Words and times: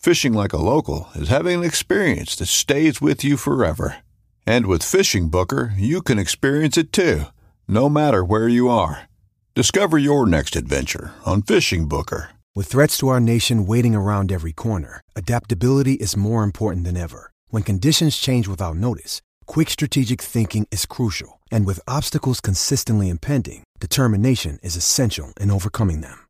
Fishing 0.00 0.32
like 0.32 0.54
a 0.54 0.56
local 0.56 1.10
is 1.14 1.28
having 1.28 1.58
an 1.58 1.64
experience 1.64 2.34
that 2.36 2.46
stays 2.46 3.02
with 3.02 3.22
you 3.22 3.36
forever. 3.36 3.96
And 4.46 4.64
with 4.64 4.82
Fishing 4.82 5.28
Booker, 5.28 5.74
you 5.76 6.00
can 6.00 6.18
experience 6.18 6.78
it 6.78 6.90
too, 6.90 7.24
no 7.68 7.90
matter 7.90 8.24
where 8.24 8.48
you 8.48 8.70
are. 8.70 9.10
Discover 9.54 9.98
your 9.98 10.24
next 10.24 10.56
adventure 10.56 11.12
on 11.26 11.42
Fishing 11.42 11.86
Booker. 11.86 12.30
With 12.54 12.66
threats 12.66 12.96
to 12.96 13.08
our 13.08 13.20
nation 13.20 13.66
waiting 13.66 13.94
around 13.94 14.32
every 14.32 14.52
corner, 14.52 15.02
adaptability 15.14 15.96
is 15.96 16.16
more 16.16 16.44
important 16.44 16.86
than 16.86 16.96
ever. 16.96 17.30
When 17.48 17.62
conditions 17.62 18.16
change 18.16 18.48
without 18.48 18.76
notice, 18.76 19.20
quick 19.44 19.68
strategic 19.68 20.22
thinking 20.22 20.66
is 20.70 20.86
crucial. 20.86 21.40
And 21.52 21.66
with 21.66 21.78
obstacles 21.86 22.40
consistently 22.40 23.10
impending, 23.10 23.64
determination 23.80 24.60
is 24.62 24.76
essential 24.76 25.34
in 25.38 25.50
overcoming 25.50 26.00
them. 26.00 26.29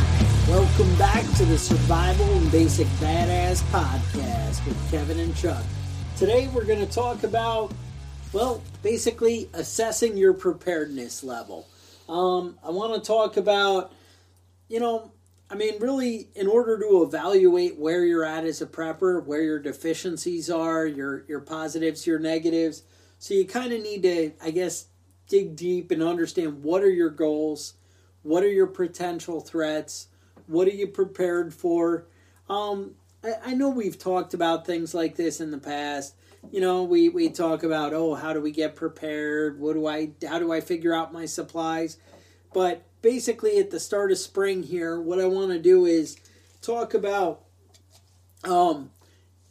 To 1.41 1.47
the 1.47 1.57
Survival 1.57 2.31
and 2.37 2.51
Basic 2.51 2.85
Badass 2.99 3.63
Podcast 3.71 4.63
with 4.63 4.91
Kevin 4.91 5.17
and 5.17 5.35
Chuck. 5.35 5.63
Today 6.15 6.47
we're 6.49 6.65
going 6.65 6.85
to 6.85 6.93
talk 6.93 7.23
about, 7.23 7.73
well, 8.31 8.61
basically 8.83 9.49
assessing 9.53 10.17
your 10.17 10.33
preparedness 10.33 11.23
level. 11.23 11.67
Um, 12.07 12.59
I 12.63 12.69
want 12.69 12.93
to 12.93 13.07
talk 13.07 13.37
about, 13.37 13.91
you 14.67 14.79
know, 14.79 15.13
I 15.49 15.55
mean, 15.55 15.79
really, 15.79 16.27
in 16.35 16.45
order 16.45 16.77
to 16.77 17.01
evaluate 17.01 17.79
where 17.79 18.05
you're 18.05 18.23
at 18.23 18.45
as 18.45 18.61
a 18.61 18.67
prepper, 18.67 19.25
where 19.25 19.41
your 19.41 19.57
deficiencies 19.57 20.47
are, 20.51 20.85
your 20.85 21.25
your 21.27 21.39
positives, 21.39 22.05
your 22.05 22.19
negatives, 22.19 22.83
so 23.17 23.33
you 23.33 23.47
kind 23.47 23.73
of 23.73 23.81
need 23.81 24.03
to, 24.03 24.31
I 24.43 24.51
guess, 24.51 24.85
dig 25.27 25.55
deep 25.55 25.89
and 25.89 26.03
understand 26.03 26.61
what 26.61 26.83
are 26.83 26.91
your 26.91 27.09
goals, 27.09 27.73
what 28.21 28.43
are 28.43 28.51
your 28.51 28.67
potential 28.67 29.41
threats, 29.41 30.05
what 30.47 30.67
are 30.67 30.71
you 30.71 30.87
prepared 30.87 31.53
for. 31.53 32.05
Um, 32.49 32.95
I, 33.23 33.33
I 33.47 33.53
know 33.53 33.69
we've 33.69 33.97
talked 33.97 34.33
about 34.33 34.65
things 34.65 34.93
like 34.93 35.15
this 35.15 35.39
in 35.39 35.51
the 35.51 35.57
past. 35.57 36.15
You 36.51 36.59
know, 36.59 36.83
we 36.83 37.09
we 37.09 37.29
talk 37.29 37.63
about 37.63 37.93
oh, 37.93 38.15
how 38.15 38.33
do 38.33 38.41
we 38.41 38.51
get 38.51 38.75
prepared? 38.75 39.59
What 39.59 39.73
do 39.73 39.85
I? 39.85 40.11
How 40.27 40.39
do 40.39 40.51
I 40.51 40.59
figure 40.61 40.93
out 40.93 41.13
my 41.13 41.25
supplies? 41.25 41.97
But 42.53 42.83
basically 43.01 43.57
at 43.57 43.71
the 43.71 43.79
start 43.79 44.11
of 44.11 44.17
spring 44.17 44.63
here, 44.63 44.99
what 44.99 45.19
I 45.19 45.25
want 45.25 45.51
to 45.51 45.59
do 45.59 45.85
is 45.85 46.17
talk 46.61 46.93
about. 46.93 47.43
Um, 48.43 48.89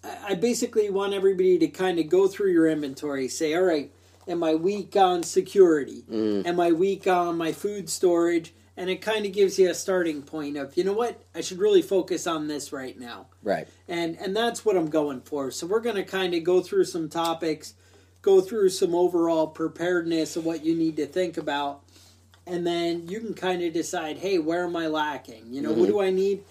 I 0.03 0.35
basically 0.35 0.91
want 0.91 1.13
everybody 1.13 1.59
to 1.59 1.69
kind 1.69 1.99
of 1.99 2.09
go 2.09 2.27
through 2.27 2.53
your 2.53 2.67
inventory. 2.67 3.29
Say, 3.29 3.55
all 3.55 3.63
right, 3.63 3.93
am 4.27 4.43
I 4.43 4.55
weak 4.55 4.97
on 4.97 5.23
security? 5.23 6.05
Mm. 6.11 6.47
Am 6.47 6.59
I 6.59 6.73
weak 6.73 7.07
on 7.07 7.37
my 7.37 7.53
food 7.53 7.89
storage? 7.91 8.53
And 8.81 8.89
it 8.89 9.03
kind 9.03 9.27
of 9.27 9.33
gives 9.33 9.59
you 9.59 9.69
a 9.69 9.75
starting 9.75 10.23
point 10.23 10.57
of, 10.57 10.75
you 10.75 10.85
know 10.85 10.95
what, 10.95 11.23
I 11.35 11.43
should 11.43 11.59
really 11.59 11.83
focus 11.83 12.27
on 12.27 12.49
this 12.49 12.73
right 12.73 12.99
now. 12.99 13.27
Right. 13.43 13.69
And 13.87 14.17
and 14.19 14.35
that's 14.35 14.65
what 14.65 14.75
I'm 14.75 14.89
going 14.89 15.21
for. 15.21 15.51
So 15.51 15.67
we're 15.67 15.81
going 15.81 15.97
to 15.97 16.03
kind 16.03 16.33
of 16.33 16.45
go 16.45 16.63
through 16.63 16.85
some 16.85 17.11
topics, 17.11 17.75
go 18.23 18.41
through 18.41 18.71
some 18.71 18.95
overall 18.95 19.49
preparedness 19.49 20.35
of 20.37 20.47
what 20.47 20.65
you 20.65 20.75
need 20.75 20.97
to 20.97 21.07
think 21.07 21.37
about 21.37 21.83
and 22.47 22.67
then 22.67 23.07
you 23.07 23.21
can 23.21 23.35
kind 23.35 23.63
of 23.63 23.73
decide, 23.75 24.17
hey, 24.17 24.39
where 24.39 24.65
am 24.65 24.75
I 24.75 24.87
lacking? 24.87 25.53
You 25.53 25.61
know, 25.61 25.71
Mm-hmm. 25.73 25.81
what 25.81 25.87
do 25.89 26.01
I 26.01 26.11
need? 26.11 26.43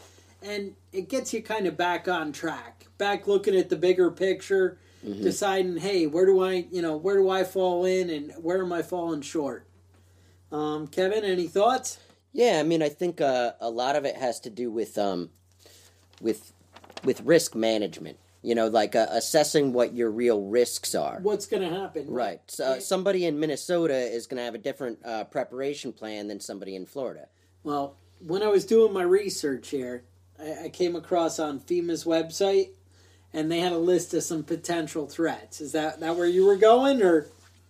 And 0.43 0.75
it 0.93 1.09
gets 1.09 1.33
you 1.33 1.41
kind 1.41 1.65
of 1.65 1.75
back 1.77 2.07
on 2.07 2.31
track, 2.31 2.85
back 2.99 3.27
looking 3.27 3.55
at 3.55 3.69
the 3.69 3.75
bigger 3.75 4.11
picture, 4.11 4.77
Mm-hmm. 5.05 5.23
deciding, 5.23 5.77
hey, 5.77 6.05
where 6.07 6.25
do 6.27 6.43
I, 6.43 6.65
you 6.71 6.81
know, 6.83 6.95
where 6.95 7.15
do 7.17 7.29
I 7.29 7.43
fall 7.43 7.85
in, 7.85 8.09
and 8.09 8.33
where 8.37 8.61
am 8.61 8.71
I 8.71 8.81
falling 8.81 9.21
short? 9.21 9.65
Um, 10.51 10.87
Kevin, 10.87 11.23
any 11.23 11.47
thoughts? 11.47 11.97
Yeah, 12.31 12.59
I 12.59 12.63
mean, 12.63 12.81
I 12.81 12.89
think 12.89 13.21
uh, 13.21 13.53
a 13.59 13.69
lot 13.69 13.95
of 13.95 14.05
it 14.05 14.15
has 14.15 14.39
to 14.41 14.49
do 14.49 14.71
with 14.71 14.97
um, 14.97 15.29
with 16.21 16.53
with 17.03 17.21
risk 17.21 17.55
management. 17.55 18.17
You 18.41 18.55
know, 18.55 18.67
like 18.67 18.95
uh, 18.95 19.07
assessing 19.09 19.73
what 19.73 19.93
your 19.93 20.09
real 20.09 20.41
risks 20.41 20.95
are. 20.95 21.19
What's 21.21 21.45
going 21.45 21.61
to 21.61 21.77
happen? 21.77 22.09
Right. 22.09 22.39
So 22.47 22.79
somebody 22.79 23.25
in 23.25 23.37
Minnesota 23.37 23.95
is 23.95 24.27
going 24.27 24.37
to 24.37 24.43
have 24.43 24.55
a 24.55 24.59
different 24.59 24.99
uh, 25.05 25.25
preparation 25.25 25.91
plan 25.91 26.29
than 26.29 26.39
somebody 26.39 26.73
in 26.73 26.85
Florida. 26.85 27.27
Well, 27.63 27.97
when 28.19 28.41
I 28.41 28.47
was 28.47 28.65
doing 28.65 28.93
my 28.93 29.03
research 29.03 29.69
here, 29.69 30.05
I, 30.39 30.65
I 30.65 30.69
came 30.69 30.95
across 30.95 31.37
on 31.37 31.59
FEMA's 31.59 32.05
website, 32.05 32.69
and 33.33 33.51
they 33.51 33.59
had 33.59 33.73
a 33.73 33.77
list 33.77 34.13
of 34.13 34.23
some 34.23 34.43
potential 34.43 35.05
threats. 35.05 35.59
Is 35.59 35.73
that 35.73 35.99
that 35.99 36.15
where 36.15 36.25
you 36.25 36.45
were 36.45 36.57
going, 36.57 37.01
or? 37.01 37.27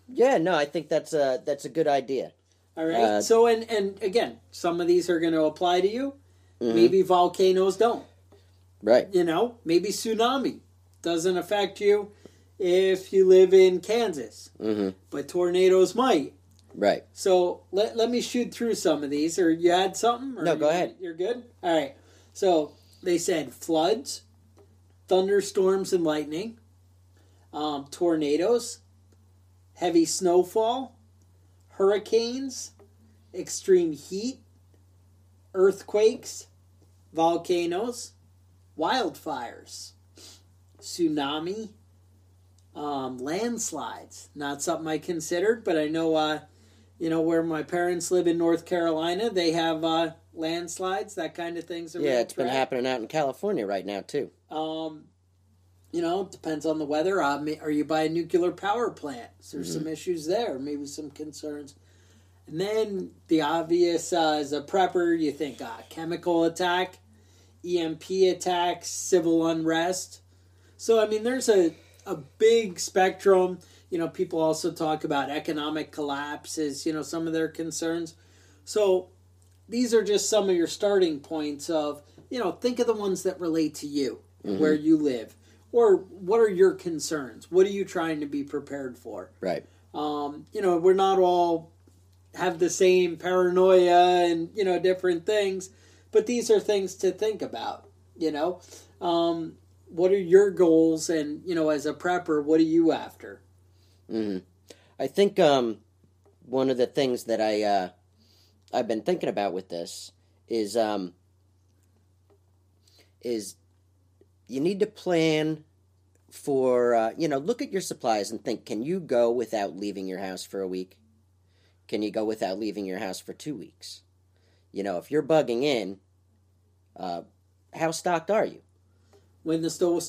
Yeah, 0.07 0.37
no, 0.37 0.53
I 0.53 0.65
think 0.65 0.87
that's 0.87 1.13
a 1.13 1.41
that's 1.43 1.65
a 1.65 1.69
good 1.69 1.87
idea. 1.87 2.33
All 2.79 2.85
right. 2.85 2.95
Uh, 3.03 3.21
so 3.21 3.45
and 3.47 3.69
and 3.69 4.01
again, 4.01 4.39
some 4.51 4.79
of 4.79 4.87
these 4.87 5.09
are 5.09 5.19
going 5.19 5.33
to 5.33 5.43
apply 5.43 5.81
to 5.81 5.87
you. 5.91 6.13
Mm-hmm. 6.61 6.75
Maybe 6.75 7.01
volcanoes 7.01 7.75
don't. 7.75 8.05
Right. 8.81 9.07
You 9.13 9.25
know, 9.25 9.55
maybe 9.65 9.89
tsunami 9.89 10.59
doesn't 11.01 11.35
affect 11.35 11.81
you 11.81 12.11
if 12.57 13.11
you 13.11 13.27
live 13.27 13.53
in 13.53 13.81
Kansas, 13.81 14.51
Mm-hmm. 14.61 14.89
but 15.09 15.27
tornadoes 15.27 15.93
might. 15.93 16.33
Right. 16.73 17.03
So 17.11 17.63
let, 17.73 17.97
let 17.97 18.09
me 18.09 18.21
shoot 18.21 18.53
through 18.53 18.75
some 18.75 19.03
of 19.03 19.09
these. 19.09 19.37
Or 19.39 19.49
you 19.49 19.71
had 19.71 19.97
something? 19.97 20.37
Or 20.37 20.43
No, 20.45 20.55
go 20.55 20.67
you- 20.67 20.71
ahead. 20.71 20.95
You're 21.01 21.13
good. 21.15 21.43
All 21.61 21.75
right. 21.77 21.95
So 22.31 22.71
they 23.03 23.17
said 23.17 23.53
floods, 23.53 24.21
thunderstorms 25.09 25.91
and 25.91 26.03
lightning, 26.05 26.59
um, 27.53 27.87
tornadoes, 27.91 28.79
heavy 29.73 30.05
snowfall, 30.05 30.95
hurricanes, 31.79 32.73
extreme 33.33 33.93
heat, 33.93 34.37
earthquakes, 35.55 36.47
volcanoes, 37.11 38.11
wildfires, 38.77 39.93
tsunami, 40.79 41.69
um, 42.75 43.17
landslides. 43.17 44.29
Not 44.35 44.61
something 44.61 44.87
I 44.87 44.99
considered, 44.99 45.63
but 45.63 45.77
I 45.77 45.87
know 45.87 46.15
uh, 46.15 46.39
you 46.99 47.09
know, 47.09 47.21
where 47.21 47.41
my 47.41 47.63
parents 47.63 48.11
live 48.11 48.27
in 48.27 48.37
North 48.37 48.65
Carolina, 48.65 49.29
they 49.29 49.53
have 49.53 49.83
uh, 49.83 50.11
landslides, 50.33 51.15
that 51.15 51.33
kind 51.33 51.57
of 51.57 51.63
things. 51.63 51.95
are 51.95 52.01
Yeah, 52.01 52.19
it's 52.19 52.33
been 52.33 52.47
happening 52.47 52.85
out 52.85 52.99
in 52.99 53.07
California 53.07 53.65
right 53.65 53.85
now 53.85 54.01
too. 54.01 54.29
Um, 54.51 55.05
you 55.91 56.01
know, 56.01 56.21
it 56.21 56.31
depends 56.31 56.65
on 56.65 56.77
the 56.79 56.85
weather. 56.85 57.21
Uh, 57.21 57.39
may- 57.39 57.59
are 57.59 57.71
you 57.71 57.83
by 57.85 58.03
a 58.03 58.09
nuclear 58.09 58.51
power 58.51 58.91
plant? 58.91 59.29
So 59.39 59.57
there's 59.57 59.73
some 59.73 59.87
issues 59.87 60.25
there, 60.27 60.59
maybe 60.59 60.85
some 60.85 61.09
concerns. 61.09 61.75
And 62.47 62.59
then 62.59 63.11
the 63.27 63.41
obvious 63.41 64.11
uh, 64.13 64.33
as 64.39 64.53
a 64.53 64.61
prepper, 64.61 65.19
you 65.19 65.31
think 65.31 65.61
uh, 65.61 65.77
chemical 65.89 66.43
attack, 66.45 66.99
EMP 67.65 68.09
attack, 68.09 68.81
civil 68.83 69.47
unrest. 69.47 70.21
So 70.77 71.01
I 71.01 71.07
mean, 71.07 71.23
there's 71.23 71.49
a 71.49 71.73
a 72.05 72.15
big 72.15 72.79
spectrum. 72.79 73.59
You 73.89 73.97
know, 73.99 74.07
people 74.07 74.39
also 74.39 74.71
talk 74.71 75.03
about 75.03 75.29
economic 75.29 75.91
collapses. 75.91 76.85
You 76.85 76.93
know, 76.93 77.01
some 77.03 77.27
of 77.27 77.33
their 77.33 77.47
concerns. 77.49 78.15
So 78.65 79.09
these 79.67 79.93
are 79.93 80.03
just 80.03 80.29
some 80.29 80.49
of 80.49 80.55
your 80.55 80.67
starting 80.67 81.19
points 81.19 81.69
of 81.69 82.01
you 82.29 82.39
know 82.39 82.51
think 82.53 82.79
of 82.79 82.87
the 82.87 82.93
ones 82.93 83.23
that 83.23 83.39
relate 83.39 83.75
to 83.75 83.87
you 83.87 84.19
where 84.59 84.73
you 84.73 84.97
live 84.97 85.35
or 85.71 85.97
what 85.97 86.39
are 86.39 86.49
your 86.49 86.73
concerns? 86.73 87.51
What 87.51 87.65
are 87.65 87.71
you 87.71 87.85
trying 87.85 88.19
to 88.21 88.25
be 88.25 88.43
prepared 88.43 88.97
for? 88.97 89.31
Right. 89.41 89.65
um, 89.93 90.45
you 90.51 90.61
know 90.61 90.77
we're 90.77 90.93
not 90.93 91.19
all 91.19 91.71
have 92.35 92.59
the 92.59 92.69
same 92.69 93.17
paranoia 93.17 94.25
and 94.25 94.49
you 94.53 94.63
know 94.63 94.79
different 94.79 95.25
things 95.25 95.71
but 96.11 96.27
these 96.27 96.51
are 96.51 96.59
things 96.59 96.93
to 96.95 97.11
think 97.11 97.41
about 97.41 97.89
you 98.19 98.31
know? 98.31 98.59
Um, 99.01 99.53
what 99.87 100.11
are 100.11 100.19
your 100.19 100.51
goals 100.51 101.09
and 101.09 101.41
you 101.45 101.55
know 101.55 101.69
as 101.69 101.87
a 101.87 101.93
prepper 101.93 102.43
what 102.43 102.59
are 102.59 102.63
you 102.63 102.91
after? 102.91 103.41
I 104.99 105.07
think 105.07 105.39
um, 105.39 105.79
one 106.45 106.69
of 106.69 106.77
the 106.77 106.85
things 106.85 107.23
that 107.23 107.41
I 107.41 107.63
uh, 107.63 107.89
I've 108.73 108.87
been 108.87 109.01
thinking 109.01 109.29
about 109.29 109.53
with 109.53 109.69
this 109.69 110.11
is 110.47 110.77
um, 110.77 111.13
is 113.21 113.55
you 114.49 114.59
need 114.59 114.79
to 114.81 114.85
plan 114.85 115.63
for 116.31 116.93
uh, 116.95 117.11
you 117.17 117.27
know 117.27 117.37
look 117.37 117.61
at 117.61 117.71
your 117.71 117.81
supplies 117.81 118.31
and 118.31 118.43
think 118.43 118.65
can 118.65 118.83
you 118.83 118.99
go 118.99 119.31
without 119.31 119.75
leaving 119.75 120.07
your 120.07 120.19
house 120.19 120.43
for 120.43 120.61
a 120.61 120.67
week 120.67 120.97
can 121.87 122.01
you 122.01 122.11
go 122.11 122.25
without 122.25 122.59
leaving 122.59 122.85
your 122.85 122.99
house 122.99 123.19
for 123.19 123.33
two 123.33 123.55
weeks 123.55 124.01
you 124.71 124.83
know 124.83 124.97
if 124.97 125.09
you're 125.09 125.23
bugging 125.23 125.63
in 125.63 125.97
uh, 126.97 127.21
how 127.73 127.91
stocked 127.91 128.29
are 128.29 128.45
you 128.45 128.61
when 129.43 129.61
the 129.61 129.69
snow 129.69 129.99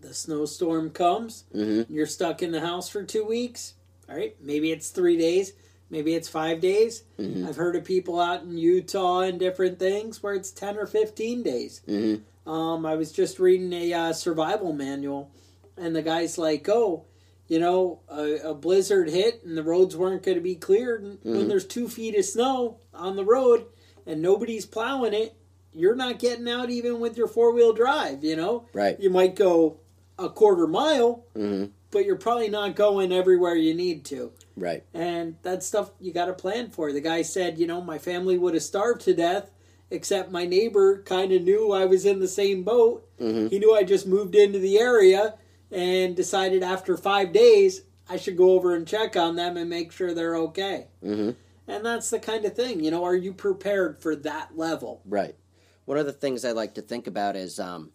the 0.00 0.14
snowstorm 0.14 0.90
comes 0.90 1.44
mm-hmm. 1.54 1.92
you're 1.92 2.06
stuck 2.06 2.42
in 2.42 2.52
the 2.52 2.60
house 2.60 2.88
for 2.88 3.02
two 3.02 3.24
weeks. 3.24 3.74
All 4.08 4.16
right, 4.16 4.34
maybe 4.40 4.72
it's 4.72 4.88
three 4.88 5.18
days, 5.18 5.52
maybe 5.90 6.14
it's 6.14 6.28
five 6.28 6.60
days. 6.60 7.04
Mhm. 7.18 7.46
I've 7.46 7.56
heard 7.56 7.76
of 7.76 7.84
people 7.84 8.20
out 8.20 8.42
in 8.42 8.56
Utah 8.56 9.20
and 9.20 9.38
different 9.38 9.78
things 9.78 10.22
where 10.22 10.34
it's 10.34 10.50
ten 10.50 10.76
or 10.76 10.86
fifteen 10.86 11.42
days. 11.42 11.82
Mm-hmm. 11.88 12.50
Um, 12.50 12.86
I 12.86 12.96
was 12.96 13.12
just 13.12 13.38
reading 13.38 13.72
a 13.72 13.92
uh, 13.92 14.12
survival 14.12 14.72
manual, 14.72 15.30
and 15.76 15.94
the 15.94 16.02
guy's 16.02 16.38
like, 16.38 16.68
"Oh, 16.68 17.04
you 17.48 17.58
know, 17.58 18.00
a, 18.08 18.50
a 18.50 18.54
blizzard 18.54 19.08
hit 19.08 19.42
and 19.42 19.56
the 19.56 19.62
roads 19.62 19.96
weren't 19.96 20.22
going 20.22 20.36
to 20.36 20.42
be 20.42 20.54
cleared. 20.54 21.02
And 21.02 21.18
When 21.22 21.48
there's 21.48 21.66
two 21.66 21.88
feet 21.88 22.14
of 22.16 22.24
snow 22.24 22.78
on 22.92 23.16
the 23.16 23.24
road 23.24 23.64
and 24.06 24.20
nobody's 24.20 24.66
plowing 24.66 25.14
it, 25.14 25.34
you're 25.72 25.94
not 25.96 26.18
getting 26.18 26.48
out 26.48 26.70
even 26.70 27.00
with 27.00 27.16
your 27.16 27.26
four 27.26 27.52
wheel 27.52 27.72
drive. 27.72 28.22
You 28.22 28.36
know, 28.36 28.66
right 28.72 28.98
you 29.00 29.10
might 29.10 29.34
go 29.34 29.80
a 30.18 30.28
quarter 30.28 30.66
mile, 30.66 31.24
mm-hmm. 31.34 31.70
But 31.90 32.04
you're 32.04 32.16
probably 32.16 32.48
not 32.48 32.76
going 32.76 33.12
everywhere 33.12 33.54
you 33.54 33.74
need 33.74 34.04
to. 34.06 34.32
right 34.56 34.84
And 34.94 35.36
that's 35.42 35.66
stuff 35.66 35.90
you 36.00 36.12
got 36.12 36.26
to 36.26 36.32
plan 36.32 36.70
for. 36.70 36.92
The 36.92 37.00
guy 37.00 37.22
said, 37.22 37.58
you 37.58 37.66
know, 37.66 37.80
my 37.80 37.98
family 37.98 38.38
would 38.38 38.54
have 38.54 38.62
starved 38.62 39.02
to 39.02 39.14
death, 39.14 39.50
except 39.90 40.30
my 40.30 40.46
neighbor 40.46 41.02
kind 41.02 41.32
of 41.32 41.42
knew 41.42 41.72
I 41.72 41.86
was 41.86 42.04
in 42.04 42.18
the 42.20 42.28
same 42.28 42.62
boat. 42.62 43.08
mm-hmm. 43.18 43.48
He 43.48 43.58
knew 43.58 43.74
I 43.74 43.84
just 43.84 44.06
moved 44.06 44.34
into 44.34 44.58
the 44.58 44.78
area 44.78 45.34
and 45.70 46.16
decided 46.16 46.62
after 46.62 46.96
five 46.96 47.32
days 47.32 47.82
I 48.08 48.16
should 48.16 48.36
go 48.36 48.52
over 48.52 48.74
and 48.74 48.86
check 48.86 49.16
on 49.16 49.36
them 49.36 49.56
and 49.56 49.68
make 49.68 49.92
sure 49.92 50.14
they're 50.14 50.36
okay. 50.36 50.88
Mm-hmm. 51.04 51.30
And 51.70 51.84
that's 51.84 52.08
the 52.08 52.18
kind 52.18 52.44
of 52.46 52.56
thing, 52.56 52.82
you 52.82 52.90
know, 52.90 53.04
are 53.04 53.14
you 53.14 53.34
prepared 53.34 54.00
for 54.00 54.16
that 54.16 54.56
level? 54.56 55.02
Right. 55.04 55.36
One 55.84 55.98
of 55.98 56.06
the 56.06 56.12
things 56.12 56.44
I 56.44 56.52
like 56.52 56.74
to 56.74 56.82
think 56.82 57.06
about 57.06 57.36
is 57.36 57.60
um, 57.60 57.92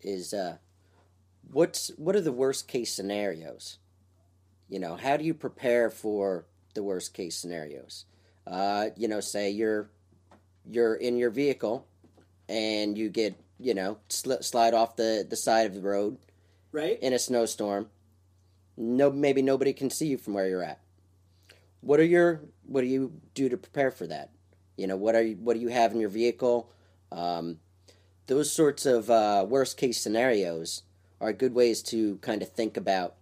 is 0.00 0.32
uh, 0.32 0.56
what's 1.52 1.88
what 1.96 2.16
are 2.16 2.20
the 2.20 2.32
worst 2.32 2.68
case 2.68 2.92
scenarios? 2.92 3.78
You 4.68 4.78
know, 4.78 4.96
how 4.96 5.16
do 5.16 5.24
you 5.24 5.34
prepare 5.34 5.90
for 5.90 6.46
the 6.74 6.82
worst 6.82 7.14
case 7.14 7.36
scenarios? 7.36 8.04
Uh, 8.46 8.88
you 8.96 9.08
know, 9.08 9.20
say 9.20 9.50
you're 9.50 9.90
you're 10.68 10.94
in 10.94 11.16
your 11.16 11.30
vehicle 11.30 11.86
and 12.48 12.96
you 12.96 13.08
get 13.08 13.34
you 13.58 13.74
know 13.74 13.98
sli- 14.08 14.42
slide 14.44 14.74
off 14.74 14.96
the 14.96 15.26
the 15.28 15.36
side 15.36 15.66
of 15.66 15.74
the 15.74 15.80
road 15.82 16.18
Right? 16.72 16.98
in 17.00 17.12
a 17.12 17.18
snowstorm. 17.18 17.88
No, 18.76 19.10
maybe 19.10 19.42
nobody 19.42 19.72
can 19.72 19.90
see 19.90 20.06
you 20.06 20.16
from 20.18 20.34
where 20.34 20.48
you're 20.48 20.62
at. 20.62 20.80
What 21.80 22.00
are 22.00 22.04
your 22.04 22.42
what 22.66 22.82
do 22.82 22.86
you 22.86 23.12
do 23.34 23.48
to 23.48 23.56
prepare 23.56 23.90
for 23.90 24.06
that? 24.06 24.30
You 24.76 24.86
know, 24.86 24.96
what 24.96 25.14
are 25.14 25.22
you, 25.22 25.36
what 25.36 25.54
do 25.54 25.60
you 25.60 25.68
have 25.68 25.92
in 25.92 26.00
your 26.00 26.08
vehicle? 26.08 26.72
Um, 27.12 27.58
those 28.26 28.52
sorts 28.52 28.86
of 28.86 29.10
uh, 29.10 29.44
worst 29.48 29.76
case 29.76 30.00
scenarios 30.00 30.82
are 31.20 31.32
good 31.32 31.54
ways 31.54 31.82
to 31.82 32.16
kind 32.18 32.42
of 32.42 32.50
think 32.50 32.76
about 32.76 33.14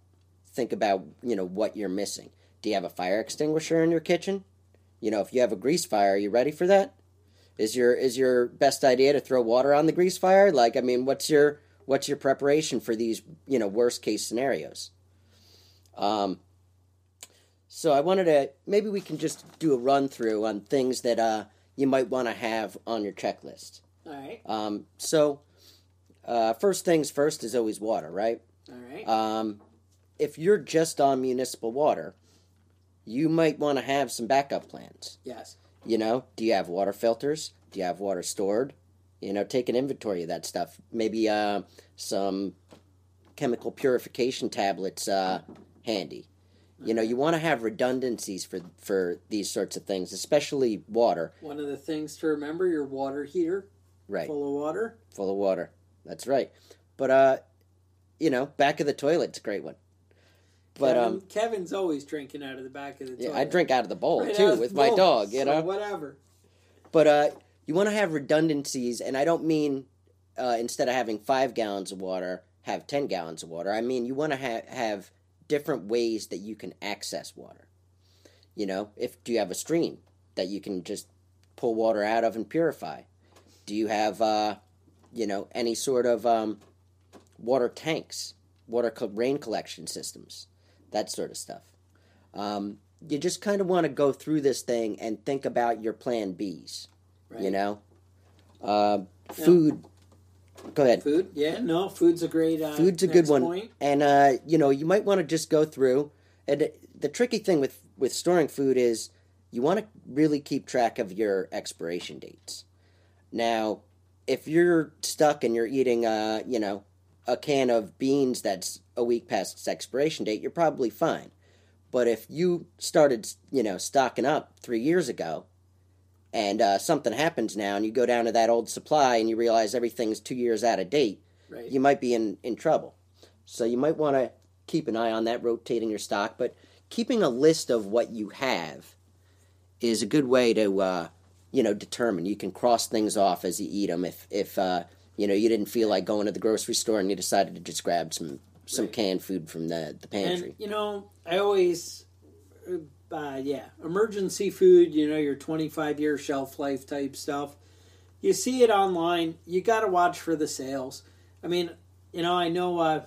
think 0.51 0.71
about 0.73 1.05
you 1.21 1.35
know 1.35 1.45
what 1.45 1.77
you're 1.77 1.89
missing. 1.89 2.29
Do 2.61 2.69
you 2.69 2.75
have 2.75 2.83
a 2.83 2.89
fire 2.89 3.19
extinguisher 3.19 3.83
in 3.83 3.91
your 3.91 3.99
kitchen? 3.99 4.43
You 4.99 5.11
know, 5.11 5.21
if 5.21 5.33
you 5.33 5.41
have 5.41 5.51
a 5.51 5.57
grease 5.57 5.85
fire, 5.85 6.13
are 6.13 6.17
you 6.17 6.29
ready 6.29 6.51
for 6.51 6.67
that? 6.67 6.95
Is 7.57 7.75
your 7.75 7.93
is 7.93 8.17
your 8.17 8.47
best 8.47 8.83
idea 8.83 9.13
to 9.13 9.19
throw 9.19 9.41
water 9.41 9.73
on 9.73 9.85
the 9.85 9.91
grease 9.91 10.17
fire? 10.17 10.51
Like, 10.51 10.77
I 10.77 10.81
mean, 10.81 11.05
what's 11.05 11.29
your 11.29 11.59
what's 11.85 12.07
your 12.07 12.17
preparation 12.17 12.79
for 12.79 12.95
these 12.95 13.21
you 13.47 13.59
know 13.59 13.67
worst 13.67 14.01
case 14.01 14.25
scenarios? 14.25 14.91
Um, 15.97 16.39
so 17.67 17.91
I 17.91 17.99
wanted 17.99 18.25
to 18.25 18.51
maybe 18.65 18.89
we 18.89 19.01
can 19.01 19.17
just 19.17 19.45
do 19.59 19.73
a 19.73 19.77
run 19.77 20.07
through 20.07 20.45
on 20.45 20.61
things 20.61 21.01
that 21.01 21.19
uh, 21.19 21.45
you 21.75 21.87
might 21.87 22.09
want 22.09 22.27
to 22.27 22.33
have 22.33 22.77
on 22.87 23.03
your 23.03 23.13
checklist. 23.13 23.81
All 24.05 24.13
right. 24.13 24.41
Um, 24.45 24.85
so 24.97 25.41
uh, 26.29 26.53
first 26.53 26.85
things 26.85 27.09
first 27.11 27.43
is 27.43 27.55
always 27.55 27.79
water, 27.81 28.09
right? 28.11 28.41
All 28.71 28.75
right. 28.91 29.07
Um, 29.07 29.61
if 30.17 30.37
you're 30.37 30.57
just 30.57 31.01
on 31.01 31.21
municipal 31.21 31.71
water, 31.71 32.15
you 33.05 33.27
might 33.29 33.57
want 33.59 33.77
to 33.79 33.83
have 33.83 34.11
some 34.11 34.27
backup 34.27 34.69
plans. 34.69 35.17
yes. 35.23 35.57
You 35.85 35.97
know, 35.97 36.25
do 36.35 36.43
you 36.43 36.53
have 36.53 36.67
water 36.67 36.91
filters? 36.91 37.53
Do 37.71 37.79
you 37.79 37.85
have 37.85 37.99
water 38.01 38.21
stored? 38.21 38.73
You 39.21 39.31
know, 39.31 39.45
take 39.45 39.69
an 39.69 39.75
inventory 39.77 40.21
of 40.23 40.27
that 40.27 40.45
stuff. 40.45 40.77
Maybe 40.91 41.29
uh, 41.29 41.61
some 41.95 42.53
chemical 43.37 43.71
purification 43.71 44.49
tablets 44.49 45.07
uh, 45.07 45.41
handy. 45.85 46.27
You 46.83 46.93
know, 46.93 47.01
you 47.01 47.15
want 47.15 47.33
to 47.35 47.39
have 47.39 47.63
redundancies 47.63 48.45
for 48.45 48.59
for 48.77 49.19
these 49.29 49.49
sorts 49.49 49.77
of 49.77 49.83
things, 49.85 50.11
especially 50.13 50.83
water. 50.89 51.33
One 51.41 51.59
of 51.59 51.67
the 51.67 51.77
things 51.77 52.17
to 52.17 52.27
remember 52.27 52.67
your 52.67 52.85
water 52.85 53.23
heater 53.23 53.67
Right, 54.09 54.27
full 54.27 54.45
of 54.47 54.61
water. 54.61 54.97
full 55.15 55.31
of 55.31 55.37
water. 55.37 55.71
That's 56.09 56.27
right. 56.27 56.51
But 56.97 57.11
uh, 57.11 57.37
you 58.19 58.29
know, 58.31 58.47
back 58.47 58.79
of 58.79 58.87
the 58.87 58.93
toilet's 58.93 59.37
a 59.37 59.41
great 59.41 59.63
one. 59.63 59.75
But 60.77 60.95
Kevin, 60.95 61.03
um, 61.03 61.21
Kevin's 61.29 61.71
always 61.73 62.03
drinking 62.03 62.41
out 62.43 62.57
of 62.57 62.63
the 62.63 62.69
back 62.69 62.99
of 62.99 63.07
the 63.07 63.15
toilet. 63.15 63.33
yeah. 63.33 63.37
I 63.39 63.43
drink 63.43 63.69
out 63.69 63.83
of 63.83 63.89
the 63.89 63.95
bowl 63.95 64.25
Right 64.25 64.33
too 64.35 64.55
with 64.55 64.73
my 64.73 64.87
bowl, 64.87 64.97
dog. 64.97 65.31
You 65.31 65.39
so 65.41 65.45
know, 65.45 65.61
whatever. 65.61 66.17
But 66.91 67.07
uh, 67.07 67.29
you 67.67 67.75
want 67.75 67.89
to 67.89 67.95
have 67.95 68.13
redundancies, 68.13 68.99
and 68.99 69.15
I 69.15 69.23
don't 69.23 69.45
mean 69.45 69.85
uh, 70.37 70.57
instead 70.59 70.89
of 70.89 70.95
having 70.95 71.19
five 71.19 71.53
gallons 71.53 71.91
of 71.91 72.01
water, 72.01 72.43
have 72.63 72.87
ten 72.87 73.07
gallons 73.07 73.43
of 73.43 73.49
water. 73.49 73.71
I 73.71 73.81
mean 73.81 74.05
you 74.05 74.15
want 74.15 74.33
to 74.33 74.37
ha- 74.37 74.67
have 74.67 75.11
different 75.47 75.83
ways 75.85 76.27
that 76.27 76.37
you 76.37 76.55
can 76.55 76.73
access 76.81 77.35
water. 77.35 77.67
You 78.55 78.65
know, 78.65 78.89
if 78.97 79.23
do 79.23 79.31
you 79.31 79.39
have 79.39 79.51
a 79.51 79.55
stream 79.55 79.99
that 80.35 80.47
you 80.47 80.59
can 80.59 80.83
just 80.83 81.07
pull 81.55 81.75
water 81.75 82.03
out 82.03 82.23
of 82.23 82.35
and 82.35 82.49
purify? 82.49 83.01
Do 83.65 83.75
you 83.75 83.87
have, 83.87 84.21
uh, 84.21 84.55
you 85.13 85.27
know, 85.27 85.47
any 85.53 85.75
sort 85.75 86.05
of 86.05 86.25
um, 86.25 86.59
water 87.37 87.69
tanks, 87.69 88.33
water 88.67 88.89
co- 88.89 89.07
rain 89.07 89.37
collection 89.37 89.87
systems, 89.87 90.47
that 90.91 91.11
sort 91.11 91.31
of 91.31 91.37
stuff? 91.37 91.63
Um, 92.33 92.77
you 93.07 93.17
just 93.17 93.41
kind 93.41 93.61
of 93.61 93.67
want 93.67 93.85
to 93.85 93.89
go 93.89 94.11
through 94.11 94.41
this 94.41 94.61
thing 94.61 94.99
and 94.99 95.23
think 95.25 95.45
about 95.45 95.81
your 95.81 95.93
plan 95.93 96.33
Bs. 96.33 96.87
Right. 97.29 97.43
You 97.43 97.51
know, 97.51 97.79
uh, 98.61 98.99
food. 99.31 99.85
Go 100.73 100.83
ahead. 100.83 101.03
Food. 101.03 101.29
Yeah. 101.33 101.59
No. 101.59 101.87
Food's 101.87 102.23
a 102.23 102.27
great. 102.27 102.61
Uh, 102.61 102.75
Food's 102.75 103.03
a 103.03 103.07
good 103.07 103.27
one, 103.27 103.43
Point. 103.43 103.71
and 103.79 104.03
uh, 104.03 104.33
you 104.45 104.57
know 104.57 104.69
you 104.69 104.85
might 104.85 105.05
want 105.05 105.19
to 105.19 105.23
just 105.23 105.49
go 105.49 105.63
through. 105.63 106.11
And 106.47 106.69
the 106.99 107.09
tricky 107.09 107.37
thing 107.37 107.61
with 107.61 107.81
with 107.97 108.11
storing 108.11 108.47
food 108.47 108.75
is 108.75 109.09
you 109.51 109.61
want 109.61 109.79
to 109.79 109.85
really 110.07 110.39
keep 110.39 110.65
track 110.65 110.99
of 110.99 111.11
your 111.11 111.47
expiration 111.51 112.19
dates. 112.19 112.65
Now, 113.31 113.81
if 114.29 114.47
you're 114.47 114.93
stuck 115.01 115.43
and 115.43 115.55
you're 115.55 115.65
eating, 115.65 116.05
uh, 116.05 116.41
you 116.45 116.59
know, 116.59 116.83
a 117.25 117.35
can 117.35 117.71
of 117.71 117.97
beans 117.97 118.41
that's 118.43 118.79
a 118.95 119.03
week 119.03 119.27
past 119.27 119.55
its 119.55 119.67
expiration 119.67 120.23
date, 120.23 120.39
you're 120.39 120.51
probably 120.51 120.91
fine. 120.91 121.31
But 121.91 122.07
if 122.07 122.27
you 122.29 122.67
started, 122.77 123.27
you 123.51 123.63
know, 123.63 123.79
stocking 123.79 124.25
up 124.25 124.53
three 124.61 124.79
years 124.81 125.09
ago, 125.09 125.45
and 126.31 126.61
uh, 126.61 126.77
something 126.77 127.11
happens 127.11 127.57
now, 127.57 127.75
and 127.75 127.83
you 127.83 127.91
go 127.91 128.05
down 128.05 128.25
to 128.25 128.31
that 128.31 128.51
old 128.51 128.69
supply, 128.69 129.15
and 129.15 129.27
you 129.27 129.35
realize 129.35 129.73
everything's 129.73 130.19
two 130.19 130.35
years 130.35 130.63
out 130.63 130.79
of 130.79 130.91
date, 130.91 131.23
Right. 131.49 131.71
you 131.71 131.79
might 131.79 131.99
be 131.99 132.13
in 132.13 132.37
in 132.43 132.55
trouble. 132.55 132.93
So 133.45 133.65
you 133.65 133.77
might 133.77 133.97
want 133.97 134.15
to 134.15 134.31
keep 134.67 134.87
an 134.87 134.95
eye 134.95 135.11
on 135.11 135.23
that, 135.23 135.41
rotating 135.43 135.89
your 135.89 135.97
stock. 135.97 136.35
But 136.37 136.55
keeping 136.89 137.23
a 137.23 137.29
list 137.29 137.71
of 137.71 137.87
what 137.87 138.11
you 138.11 138.29
have 138.29 138.93
is 139.81 140.03
a 140.03 140.05
good 140.05 140.25
way 140.27 140.53
to, 140.53 140.81
uh, 140.81 141.07
you 141.51 141.63
know, 141.63 141.73
determine. 141.73 142.25
You 142.25 142.35
can 142.35 142.51
cross 142.51 142.87
things 142.87 143.17
off 143.17 143.43
as 143.45 143.59
you 143.59 143.67
eat 143.69 143.87
them. 143.87 144.05
If 144.05 144.27
if 144.29 144.57
uh, 144.57 144.83
you 145.17 145.27
know 145.27 145.33
you 145.33 145.49
didn't 145.49 145.67
feel 145.67 145.89
like 145.89 146.05
going 146.05 146.25
to 146.25 146.31
the 146.31 146.39
grocery 146.39 146.75
store 146.75 146.99
and 146.99 147.09
you 147.09 147.15
decided 147.15 147.55
to 147.55 147.61
just 147.61 147.83
grab 147.83 148.13
some 148.13 148.39
some 148.65 148.85
Right. 148.85 148.93
canned 148.93 149.23
food 149.23 149.49
from 149.49 149.67
the 149.67 149.97
the 149.99 150.07
pantry. 150.07 150.49
And 150.49 150.55
you 150.59 150.67
know, 150.67 151.09
I 151.25 151.39
always, 151.39 152.05
uh, 153.11 153.39
yeah, 153.41 153.65
emergency 153.83 154.49
food. 154.51 154.93
You 154.93 155.09
know, 155.09 155.17
your 155.17 155.35
twenty-five 155.35 155.99
year 155.99 156.17
shelf 156.17 156.59
life 156.59 156.85
type 156.85 157.15
stuff. 157.15 157.55
You 158.21 158.33
see 158.33 158.63
it 158.63 158.69
online. 158.69 159.37
You 159.45 159.61
got 159.61 159.79
to 159.81 159.87
watch 159.87 160.19
for 160.19 160.35
the 160.35 160.47
sales. 160.47 161.03
I 161.43 161.47
mean, 161.47 161.71
you 162.11 162.21
know, 162.21 162.35
I 162.35 162.49
know 162.49 162.79
uh, 162.79 163.05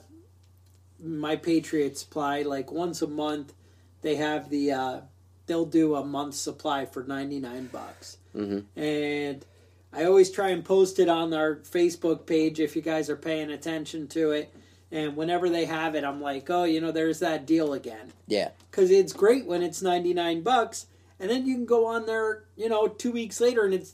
my 0.99 1.37
Patriot 1.37 1.99
Supply. 1.99 2.43
Like 2.43 2.73
once 2.73 3.03
a 3.03 3.07
month, 3.07 3.53
they 4.01 4.17
have 4.17 4.49
the 4.49 4.73
uh, 4.73 5.01
they'll 5.47 5.67
do 5.67 5.95
a 5.97 6.05
month's 6.05 6.39
supply 6.39 6.85
for 6.87 7.03
ninety 7.05 7.41
nine 7.41 7.67
bucks, 7.73 8.17
Mm-hmm. 8.35 8.79
and 8.81 9.45
I 9.93 10.05
always 10.05 10.31
try 10.31 10.49
and 10.51 10.65
post 10.65 10.99
it 10.99 11.09
on 11.11 11.35
our 11.35 11.57
Facebook 11.57 12.25
page 12.27 12.61
if 12.61 12.75
you 12.75 12.81
guys 12.83 13.11
are 13.11 13.17
paying 13.17 13.51
attention 13.51 14.09
to 14.09 14.31
it. 14.31 14.55
And 14.91 15.17
whenever 15.17 15.49
they 15.51 15.65
have 15.67 15.95
it, 15.95 16.05
I'm 16.05 16.21
like, 16.21 16.49
oh, 16.51 16.65
you 16.65 16.81
know, 16.81 16.93
there's 16.93 17.19
that 17.21 17.47
deal 17.47 17.73
again. 17.75 18.13
Yeah, 18.27 18.51
Because 18.71 18.91
it's 18.91 19.13
great 19.15 19.47
when 19.47 19.63
it's 19.63 19.81
99 19.83 20.43
bucks. 20.43 20.87
And 21.21 21.31
then 21.31 21.47
you 21.47 21.55
can 21.55 21.65
go 21.67 21.87
on 21.87 22.05
there, 22.07 22.45
you 22.57 22.69
know, 22.69 22.89
two 22.89 23.13
weeks 23.13 23.41
later 23.41 23.65
and 23.65 23.73
it's 23.75 23.93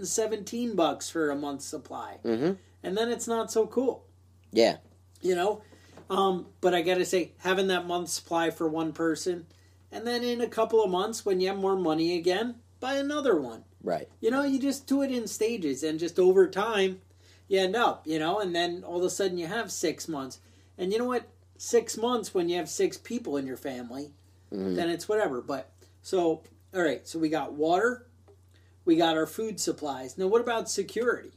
217 0.00 0.74
bucks 0.76 1.10
for 1.10 1.30
a 1.30 1.34
month's 1.36 1.64
supply. 1.66 2.18
Mhm. 2.24 2.56
And 2.82 2.96
then 2.96 3.10
it's 3.10 3.28
not 3.28 3.50
so 3.52 3.66
cool, 3.66 4.04
yeah, 4.52 4.78
you 5.20 5.34
know? 5.34 5.62
Um, 6.10 6.46
but 6.60 6.74
I 6.74 6.82
got 6.82 6.94
to 6.96 7.04
say, 7.06 7.32
having 7.38 7.68
that 7.68 7.86
month's 7.86 8.12
supply 8.12 8.50
for 8.50 8.68
one 8.68 8.92
person, 8.92 9.46
and 9.92 10.06
then 10.06 10.24
in 10.24 10.40
a 10.40 10.48
couple 10.48 10.82
of 10.82 10.90
months 10.90 11.24
when 11.24 11.40
you 11.40 11.48
have 11.48 11.58
more 11.58 11.76
money 11.76 12.16
again, 12.18 12.56
buy 12.80 12.94
another 12.94 13.38
one. 13.40 13.62
right. 13.82 14.08
You 14.20 14.30
know, 14.30 14.42
you 14.42 14.58
just 14.58 14.86
do 14.88 15.02
it 15.02 15.12
in 15.12 15.26
stages, 15.28 15.82
and 15.84 15.98
just 16.00 16.18
over 16.18 16.48
time, 16.48 17.00
you 17.48 17.60
end 17.60 17.76
up, 17.76 18.06
you 18.06 18.18
know, 18.18 18.40
and 18.40 18.54
then 18.54 18.82
all 18.84 18.98
of 18.98 19.04
a 19.04 19.10
sudden 19.10 19.38
you 19.38 19.46
have 19.46 19.70
six 19.70 20.08
months. 20.08 20.40
And 20.78 20.92
you 20.92 20.98
know 20.98 21.04
what? 21.04 21.28
Six 21.58 21.96
months 21.96 22.32
when 22.34 22.48
you 22.48 22.56
have 22.56 22.68
six 22.68 22.96
people 22.96 23.36
in 23.36 23.46
your 23.46 23.56
family, 23.56 24.10
then 24.50 24.88
it's 24.90 25.08
whatever. 25.08 25.40
But 25.40 25.70
so, 26.02 26.42
all 26.74 26.82
right, 26.82 27.06
so 27.06 27.18
we 27.18 27.28
got 27.28 27.52
water, 27.52 28.06
we 28.84 28.96
got 28.96 29.16
our 29.16 29.26
food 29.26 29.60
supplies. 29.60 30.18
Now, 30.18 30.26
what 30.26 30.40
about 30.40 30.68
security? 30.68 31.30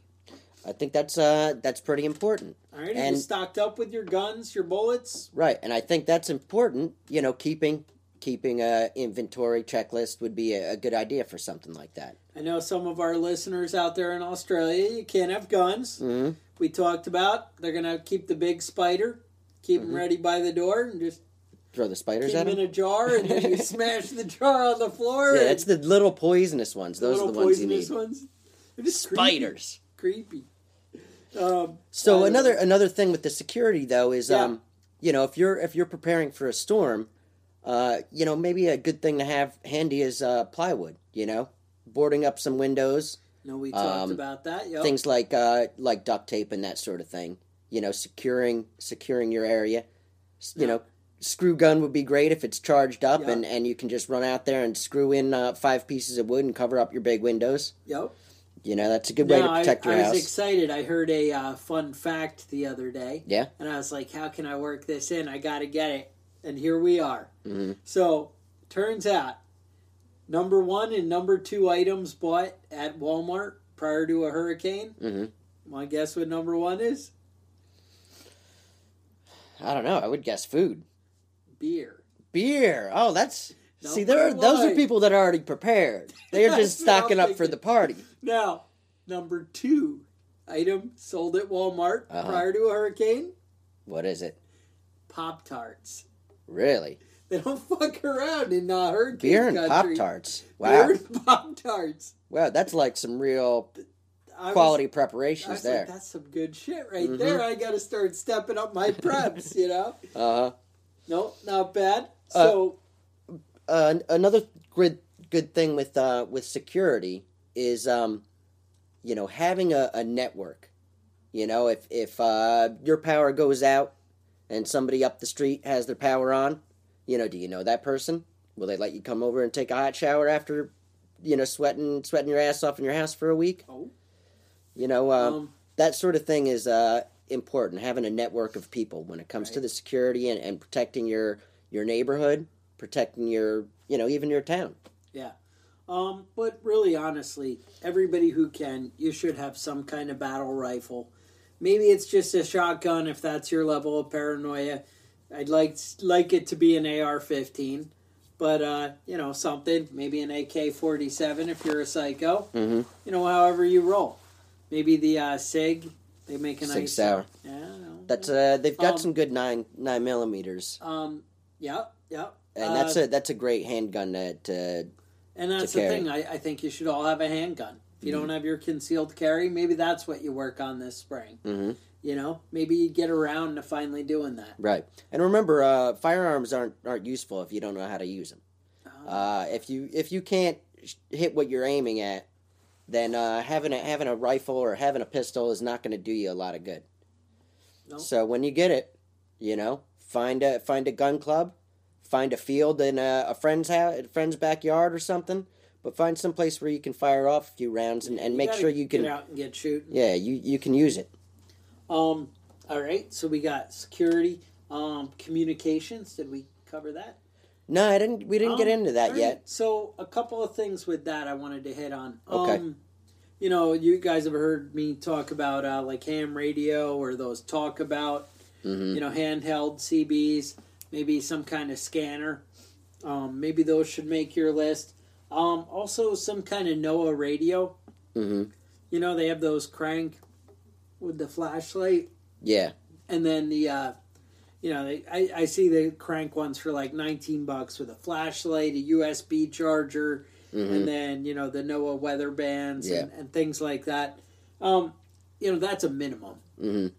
I 0.67 0.71
think 0.71 0.93
that's 0.93 1.17
uh 1.17 1.53
that's 1.61 1.79
pretty 1.79 2.05
important. 2.05 2.55
All 2.73 2.79
right, 2.81 2.95
And- 2.95 3.15
you 3.17 3.21
stocked 3.21 3.57
up 3.59 3.77
with 3.77 3.93
your 3.93 4.03
guns, 4.03 4.55
your 4.55 4.63
bullets? 4.63 5.29
Right, 5.33 5.59
and 5.61 5.71
I 5.71 5.79
think 5.81 6.05
that's 6.07 6.29
important. 6.29 6.93
You 7.07 7.21
know, 7.21 7.33
keeping 7.33 7.85
keeping 8.25 8.59
a 8.59 8.89
inventory 8.95 9.61
checklist 9.63 10.19
would 10.19 10.35
be 10.35 10.53
a, 10.55 10.71
a 10.71 10.77
good 10.77 10.95
idea 10.95 11.23
for 11.23 11.37
something 11.37 11.73
like 11.73 11.93
that. 11.93 12.17
I 12.35 12.41
know 12.41 12.59
some 12.59 12.87
of 12.87 12.99
our 12.99 13.15
listeners 13.17 13.75
out 13.75 13.95
there 13.95 14.13
in 14.15 14.23
Australia, 14.23 14.89
you 14.97 15.05
can't 15.05 15.31
have 15.31 15.47
guns. 15.47 15.99
hmm 15.99 16.31
We 16.57 16.69
talked 16.69 17.05
about 17.05 17.55
they're 17.57 17.71
going 17.79 17.83
to 17.85 17.99
keep 17.99 18.25
the 18.27 18.33
big 18.35 18.63
spider, 18.63 19.19
keep 19.61 19.81
them 19.81 19.93
ready 19.93 20.17
by 20.17 20.39
the 20.41 20.51
door, 20.51 20.81
and 20.89 20.99
just 20.99 21.21
Throw 21.73 21.87
the 21.89 21.95
spiders 21.95 22.33
at 22.33 22.45
them 22.47 22.57
in 22.57 22.65
a 22.65 22.67
jar, 22.69 23.13
and 23.17 23.29
then 23.29 23.51
you 23.51 23.57
smash 23.75 24.07
the 24.07 24.23
jar 24.23 24.73
on 24.73 24.79
the 24.79 24.89
floor. 24.89 25.35
Yeah, 25.35 25.43
that's 25.43 25.65
the 25.65 25.77
little 25.77 26.11
poisonous 26.13 26.73
ones. 26.75 26.99
Those 27.01 27.19
are 27.21 27.27
the 27.31 27.33
ones 27.33 27.59
you 27.59 27.67
poisonous 27.67 27.89
need. 27.89 27.95
ones. 27.95 28.25
They're 28.75 28.85
just 28.85 29.01
Spiders. 29.01 29.81
Creepy. 29.97 30.45
creepy. 30.91 31.37
Um, 31.37 31.77
So 31.91 32.23
another 32.23 32.53
another 32.53 32.87
thing 32.87 33.11
with 33.11 33.23
the 33.23 33.29
security 33.29 33.83
though 33.85 34.13
is 34.13 34.29
Yeah. 34.29 34.43
um 34.45 34.61
you 35.01 35.11
know 35.11 35.23
if 35.25 35.37
you're 35.37 35.57
if 35.59 35.75
you're 35.75 35.85
preparing 35.97 36.31
for 36.31 36.47
a 36.47 36.53
storm, 36.53 37.07
uh 37.65 37.97
you 38.11 38.25
know 38.25 38.35
maybe 38.35 38.67
a 38.67 38.77
good 38.77 39.01
thing 39.01 39.17
to 39.17 39.25
have 39.25 39.57
handy 39.65 40.01
is 40.01 40.21
uh 40.21 40.45
plywood. 40.45 40.95
You 41.13 41.25
know, 41.25 41.49
boarding 41.87 42.25
up 42.25 42.39
some 42.39 42.57
windows, 42.57 43.17
No, 43.43 43.57
we 43.57 43.71
talked 43.71 43.85
um, 43.85 44.11
about 44.11 44.43
that. 44.45 44.69
Yep. 44.69 44.83
things 44.83 45.05
like 45.05 45.33
uh 45.33 45.67
like 45.77 46.05
duct 46.05 46.29
tape 46.29 46.51
and 46.51 46.63
that 46.63 46.77
sort 46.77 47.01
of 47.01 47.07
thing. 47.07 47.37
You 47.69 47.81
know, 47.81 47.91
securing 47.91 48.65
securing 48.77 49.31
your 49.31 49.45
area. 49.45 49.83
You 50.55 50.61
Yeah. 50.61 50.67
know, 50.67 50.81
screw 51.19 51.55
gun 51.55 51.81
would 51.81 51.93
be 51.93 52.03
great 52.03 52.31
if 52.31 52.43
it's 52.43 52.59
charged 52.59 53.03
up 53.03 53.21
Yeah. 53.21 53.31
and 53.31 53.45
and 53.45 53.65
you 53.65 53.73
can 53.75 53.89
just 53.89 54.09
run 54.09 54.23
out 54.23 54.45
there 54.45 54.63
and 54.63 54.77
screw 54.77 55.11
in 55.11 55.33
uh, 55.33 55.53
five 55.53 55.87
pieces 55.87 56.17
of 56.17 56.29
wood 56.29 56.45
and 56.45 56.55
cover 56.55 56.77
up 56.79 56.93
your 56.93 57.01
big 57.01 57.21
windows. 57.21 57.73
Yep. 57.87 58.13
You 58.63 58.75
know, 58.75 58.89
that's 58.89 59.09
a 59.11 59.13
good 59.13 59.29
way 59.29 59.39
Now, 59.41 59.53
to 59.53 59.59
protect 59.59 59.85
I, 59.85 59.89
your 59.91 59.99
I 59.99 60.03
house. 60.03 60.13
was 60.15 60.23
excited. 60.23 60.71
I 60.71 60.81
heard 60.83 61.09
a 61.11 61.31
uh, 61.31 61.53
fun 61.55 61.93
fact 61.93 62.49
the 62.49 62.65
other 62.65 62.89
day. 62.91 63.23
Yeah. 63.27 63.45
And 63.59 63.69
I 63.69 63.77
was 63.77 63.91
like, 63.91 64.11
how 64.11 64.27
can 64.29 64.45
I 64.47 64.55
work 64.57 64.85
this 64.87 65.11
in? 65.11 65.27
I 65.27 65.37
got 65.37 65.59
to 65.59 65.67
get 65.67 65.91
it. 65.91 66.11
And 66.43 66.57
here 66.57 66.79
we 66.79 66.99
are. 66.99 67.29
Hmm 67.45 67.73
So, 67.83 68.31
turns 68.69 69.05
out, 69.05 69.35
number 70.27 70.61
one 70.63 70.93
and 70.93 71.07
number 71.07 71.37
two 71.37 71.69
items 71.69 72.13
bought 72.13 72.53
at 72.71 72.99
Walmart 72.99 73.55
prior 73.75 74.05
to 74.07 74.25
a 74.25 74.31
hurricane. 74.31 74.95
hmm 74.99 75.25
Want 75.67 75.89
to 75.89 75.95
guess 75.95 76.15
what 76.15 76.27
number 76.27 76.55
one 76.57 76.79
is? 76.79 77.11
I 79.61 79.73
don't 79.73 79.83
know. 79.83 79.97
I 79.97 80.07
would 80.07 80.23
guess 80.23 80.45
food. 80.45 80.83
Beer. 81.59 82.03
Beer. 82.31 82.91
Oh, 82.93 83.13
that's 83.13 83.53
see. 83.81 84.03
There, 84.03 84.27
are, 84.27 84.33
those 84.33 84.59
are 84.59 84.75
people 84.75 84.99
that 84.99 85.11
are 85.11 85.15
already 85.19 85.39
prepared. 85.39 86.13
They 86.31 86.45
are 86.45 86.49
just 86.57 86.79
That's 86.79 86.87
what 86.87 86.93
I'm 86.95 87.01
stocking 87.01 87.19
up 87.19 87.37
for 87.37 87.47
the 87.47 87.57
party. 87.57 87.95
Now, 88.21 88.63
number 89.07 89.43
two 89.53 90.01
item 90.47 90.91
sold 90.95 91.35
at 91.35 91.49
Walmart 91.49 92.03
Uh-huh. 92.11 92.27
prior 92.27 92.53
to 92.53 92.65
a 92.65 92.71
hurricane 92.73 93.31
What 93.85 94.05
is 94.05 94.21
it? 94.21 94.37
Pop 95.07 95.45
Tarts. 95.45 96.05
Really? 96.47 96.99
They 97.37 97.41
don't 97.41 97.57
fuck 97.79 98.03
around 98.03 98.53
in 98.53 98.69
uh, 98.71 98.91
hurricane 98.91 99.31
Beer 99.31 99.47
and 99.49 99.57
Pop 99.57 99.67
country. 99.69 99.95
Tarts. 99.95 100.43
Beer 100.61 100.91
and 100.91 101.25
Pop 101.25 101.55
Tarts. 101.55 102.13
Wow, 102.29 102.49
that's 102.49 102.73
like 102.73 102.97
some 102.97 103.19
real 103.19 103.71
I 104.37 104.45
was- 104.47 104.53
quality 104.53 104.83
I 104.85 104.87
preparations 104.87 105.49
was 105.51 105.63
there. 105.63 105.79
like, 105.79 105.87
that's 105.87 106.07
some 106.07 106.23
good 106.31 106.55
shit 106.55 106.87
right 106.91 107.09
Mhm. 107.09 107.17
there. 107.17 107.41
I 107.41 107.55
got 107.55 107.71
to 107.71 107.79
start 107.79 108.15
stepping 108.15 108.57
up 108.57 108.73
my 108.73 108.91
preps, 108.91 109.55
you 109.55 109.67
know? 109.67 109.95
Uh 110.15 110.19
huh. 110.19 110.51
No, 111.07 111.33
not 111.45 111.73
bad. 111.73 112.09
Uh, 112.33 112.43
So, 112.43 112.79
uh, 113.67 113.95
another 114.09 114.41
good 114.73 114.99
good 115.29 115.53
thing 115.53 115.75
with 115.75 115.95
uh, 115.97 116.25
with 116.29 116.45
security 116.45 117.25
is 117.55 117.87
um, 117.87 118.23
you 119.03 119.13
know 119.15 119.27
having 119.27 119.71
a, 119.73 119.91
a 119.93 120.03
network. 120.03 120.71
You 121.31 121.47
know, 121.47 121.67
if 121.67 121.85
if 121.91 122.19
uh, 122.19 122.69
your 122.83 122.97
power 122.97 123.31
goes 123.33 123.61
out 123.61 123.93
and 124.49 124.67
somebody 124.67 125.03
up 125.03 125.19
the 125.19 125.25
street 125.25 125.65
has 125.65 125.85
their 125.85 125.95
power 125.95 126.33
on, 126.33 126.61
you 127.05 127.17
know, 127.17 127.27
do 127.27 127.37
you 127.37 127.47
know 127.47 127.63
that 127.63 127.83
person? 127.83 128.23
Will 128.55 128.67
they 128.67 128.77
let 128.77 128.93
you 128.93 129.01
come 129.01 129.21
over 129.23 129.43
and 129.43 129.51
take 129.53 129.71
a 129.71 129.75
hot 129.75 129.95
shower 129.95 130.27
after 130.27 130.69
you 131.23 131.35
know 131.37 131.45
sweating 131.45 132.03
sweating 132.03 132.29
your 132.29 132.39
ass 132.39 132.63
off 132.63 132.79
in 132.79 132.85
your 132.85 132.93
house 132.93 133.13
for 133.13 133.29
a 133.29 133.35
week? 133.35 133.63
oh, 133.69 133.89
You 134.75 134.87
know, 134.87 135.11
uh, 135.11 135.31
um, 135.31 135.53
that 135.75 135.95
sort 135.95 136.15
of 136.15 136.25
thing 136.25 136.47
is 136.47 136.67
uh, 136.67 137.01
important. 137.29 137.81
Having 137.81 138.05
a 138.05 138.09
network 138.09 138.55
of 138.55 138.71
people 138.71 139.03
when 139.03 139.19
it 139.19 139.27
comes 139.27 139.49
to 139.51 139.59
the 139.59 139.69
security 139.69 140.29
and, 140.29 140.39
and 140.39 140.59
protecting 140.59 141.07
your 141.07 141.39
your 141.71 141.83
neighborhood, 141.85 142.47
protecting 142.77 143.27
your 143.27 143.65
you 143.87 143.97
know 143.97 144.07
even 144.07 144.29
your 144.29 144.41
town. 144.41 144.75
yeah. 145.13 145.31
Um, 145.87 146.25
but 146.35 146.59
really, 146.63 146.95
honestly, 146.95 147.59
everybody 147.83 148.31
who 148.31 148.49
can, 148.49 148.91
you 148.97 149.11
should 149.11 149.35
have 149.37 149.55
some 149.55 149.83
kind 149.83 150.09
of 150.09 150.17
battle 150.17 150.51
rifle. 150.51 151.11
Maybe 151.59 151.85
it's 151.85 152.07
just 152.07 152.33
a 152.33 152.43
shotgun 152.43 153.05
if 153.07 153.21
that's 153.21 153.51
your 153.51 153.63
level 153.65 153.99
of 153.99 154.09
paranoia. 154.09 154.81
I'd 155.33 155.49
like 155.49 155.77
like 156.01 156.33
it 156.33 156.47
to 156.47 156.55
be 156.55 156.77
an 156.77 156.85
AR-15, 156.85 157.87
but 158.37 158.61
uh, 158.61 158.89
you 159.05 159.17
know 159.17 159.31
something. 159.33 159.87
Maybe 159.91 160.21
an 160.21 160.31
AK-47 160.31 161.47
if 161.47 161.65
you're 161.65 161.81
a 161.81 161.85
psycho. 161.85 162.47
Mm-hmm. 162.53 162.81
You 163.05 163.11
know, 163.11 163.25
however 163.25 163.65
you 163.65 163.81
roll. 163.81 164.19
Maybe 164.71 164.97
the 164.97 165.19
uh, 165.19 165.37
Sig. 165.37 165.89
They 166.27 166.37
make 166.37 166.61
a 166.61 166.65
Sig 166.65 166.81
nice. 166.83 166.93
Sauer. 166.93 167.25
Yeah. 167.43 167.65
That's 168.07 168.29
uh, 168.29 168.57
they've 168.57 168.77
got 168.77 168.93
Um, 168.93 168.97
some 168.99 169.13
good 169.13 169.31
nine 169.31 169.65
nine 169.77 170.03
millimeters, 170.03 170.79
Um. 170.81 171.23
Yeah. 171.59 171.85
Yeah. 172.09 172.27
and 172.55 172.75
that's 172.75 172.95
a 172.95 173.07
that's 173.07 173.29
a 173.29 173.33
great 173.33 173.65
handgun 173.65 174.13
to, 174.13 174.33
to 174.35 174.87
And 175.35 175.51
that's 175.51 175.71
to 175.73 175.79
the 175.79 175.87
thing. 175.87 176.09
I, 176.09 176.33
I 176.33 176.37
think 176.37 176.63
you 176.63 176.69
should 176.69 176.87
all 176.87 177.03
have 177.05 177.19
a 177.21 177.27
handgun. 177.27 177.77
If 177.99 178.05
you 178.07 178.11
Mm-hmm. 178.13 178.21
don't 178.21 178.29
have 178.29 178.45
your 178.45 178.57
concealed 178.57 179.15
carry, 179.15 179.49
maybe 179.49 179.73
that's 179.73 180.07
what 180.07 180.21
you 180.21 180.31
work 180.31 180.59
on 180.61 180.79
this 180.79 180.97
spring. 180.97 181.39
hmm 181.43 181.71
You 182.05 182.15
know, 182.15 182.41
maybe 182.51 182.75
you 182.75 182.89
get 182.89 183.09
around 183.09 183.55
to 183.55 183.63
finally 183.63 184.03
doing 184.03 184.35
that. 184.35 184.53
right. 184.59 184.85
And 185.11 185.23
remember, 185.23 185.63
uh, 185.63 185.95
firearms 185.95 186.53
aren't 186.53 186.75
aren't 186.85 187.05
useful 187.07 187.41
if 187.41 187.51
you 187.51 187.59
don't 187.59 187.73
know 187.73 187.87
how 187.87 187.97
to 187.97 188.05
use 188.05 188.29
them. 188.29 188.41
Uh, 189.07 189.45
if 189.49 189.71
you 189.71 189.89
if 189.91 190.11
you 190.11 190.21
can't 190.21 190.59
hit 191.09 191.33
what 191.33 191.49
you're 191.49 191.65
aiming 191.65 192.01
at, 192.01 192.27
then 192.87 193.15
uh, 193.15 193.41
having 193.41 193.73
a 193.73 193.79
having 193.79 194.07
a 194.07 194.15
rifle 194.15 194.55
or 194.55 194.75
having 194.75 195.01
a 195.01 195.05
pistol 195.05 195.49
is 195.49 195.63
not 195.63 195.81
going 195.81 195.93
to 195.93 195.97
do 195.97 196.11
you 196.11 196.31
a 196.31 196.33
lot 196.33 196.53
of 196.53 196.63
good. 196.63 196.83
No. 197.89 197.97
So 197.97 198.23
when 198.23 198.43
you 198.43 198.51
get 198.51 198.69
it, 198.69 198.95
you 199.39 199.55
know, 199.55 199.81
find 199.97 200.43
a 200.43 200.59
find 200.59 200.87
a 200.87 200.91
gun 200.91 201.17
club, 201.17 201.53
find 202.03 202.33
a 202.33 202.37
field 202.37 202.81
in 202.81 202.99
a, 202.99 203.25
a 203.27 203.33
friend's 203.33 203.69
house, 203.69 203.97
a 203.97 204.07
friend's 204.09 204.35
backyard 204.35 204.93
or 204.93 204.99
something. 204.99 205.47
But 205.81 205.97
find 205.97 206.17
some 206.19 206.33
place 206.33 206.61
where 206.61 206.69
you 206.69 206.79
can 206.79 206.93
fire 206.93 207.27
off 207.27 207.49
a 207.51 207.57
few 207.57 207.71
rounds 207.71 208.05
and, 208.07 208.19
and 208.19 208.33
You 208.33 208.37
make 208.37 208.53
sure 208.53 208.69
you 208.69 208.87
can. 208.87 209.01
get 209.03 209.11
out 209.11 209.27
and 209.27 209.35
get 209.37 209.55
shooting. 209.55 209.87
Yeah, 209.89 210.13
you 210.13 210.33
you 210.35 210.59
can 210.59 210.75
use 210.75 210.97
it. 210.97 211.09
Um, 211.89 212.29
all 212.69 212.81
right, 212.81 213.13
so 213.13 213.27
we 213.27 213.39
got 213.41 213.73
security, 213.73 214.39
um, 214.71 215.11
communications. 215.19 216.15
Did 216.15 216.31
we 216.31 216.45
cover 216.69 216.91
that? 216.93 217.17
No, 217.67 217.89
I 217.89 217.97
didn't. 217.97 218.27
We 218.27 218.37
didn't 218.39 218.57
get 218.57 218.67
Um, 218.67 218.73
into 218.79 218.91
that 218.93 219.11
right, 219.11 219.19
yet. 219.19 219.41
So 219.45 219.93
a 219.97 220.05
couple 220.05 220.43
of 220.43 220.55
things 220.55 220.85
with 220.87 221.05
that 221.05 221.27
I 221.27 221.33
wanted 221.33 221.63
to 221.65 221.73
hit 221.73 221.91
on. 221.91 222.19
Okay. 222.29 222.57
Um, 222.57 222.75
you 223.39 223.49
know, 223.49 223.73
you 223.73 223.97
guys 223.99 224.23
have 224.25 224.33
heard 224.33 224.73
me 224.73 224.95
talk 224.95 225.31
about 225.31 225.65
uh, 225.65 225.81
like 225.81 226.03
ham 226.03 226.35
radio 226.37 226.95
or 226.97 227.15
those 227.15 227.41
talk 227.41 227.79
about, 227.79 228.29
Mm-hmm. 228.63 228.95
you 228.95 228.99
know, 228.99 229.11
handheld 229.11 229.77
CBs, 229.79 230.55
maybe 230.91 231.21
some 231.21 231.43
kind 231.43 231.69
of 231.69 231.77
scanner. 231.77 232.41
Um, 233.03 233.39
maybe 233.39 233.61
those 233.61 233.87
should 233.87 234.07
make 234.07 234.35
your 234.35 234.51
list. 234.51 234.95
Um, 235.31 235.65
also, 235.69 236.15
some 236.15 236.41
kind 236.41 236.67
of 236.67 236.75
NOAA 236.79 237.15
radio. 237.15 237.75
Mm-hmm. 238.15 238.45
You 238.89 238.99
know, 238.99 239.15
they 239.15 239.27
have 239.27 239.39
those 239.39 239.67
crank 239.67 240.17
with 241.05 241.17
the 241.17 241.27
flashlight. 241.27 242.09
Yeah, 242.41 242.71
and 243.09 243.25
then 243.25 243.49
the 243.49 243.69
uh 243.69 243.91
you 244.61 244.73
know 244.73 244.85
they, 244.85 245.03
I, 245.11 245.29
I 245.41 245.45
see 245.45 245.69
the 245.69 245.91
crank 245.91 246.35
ones 246.35 246.57
for 246.57 246.71
like 246.71 246.93
19 246.93 247.45
bucks 247.45 247.77
with 247.79 247.89
a 247.89 247.95
flashlight 247.95 248.73
a 248.73 248.83
usb 248.93 249.51
charger 249.51 250.25
and 250.51 250.87
then 250.87 251.25
you 251.25 251.33
know 251.35 251.49
the 251.49 251.61
noaa 251.61 251.99
weather 251.99 252.31
bands 252.31 252.89
and, 252.89 253.11
Yeah. 253.11 253.19
and 253.19 253.31
things 253.33 253.59
like 253.61 253.85
that. 253.85 254.19
Um 254.61 254.93
you 255.39 255.51
know 255.51 255.59
that's 255.59 255.83
a 255.83 255.89
minimum. 255.89 256.35
Mhm. 256.61 256.91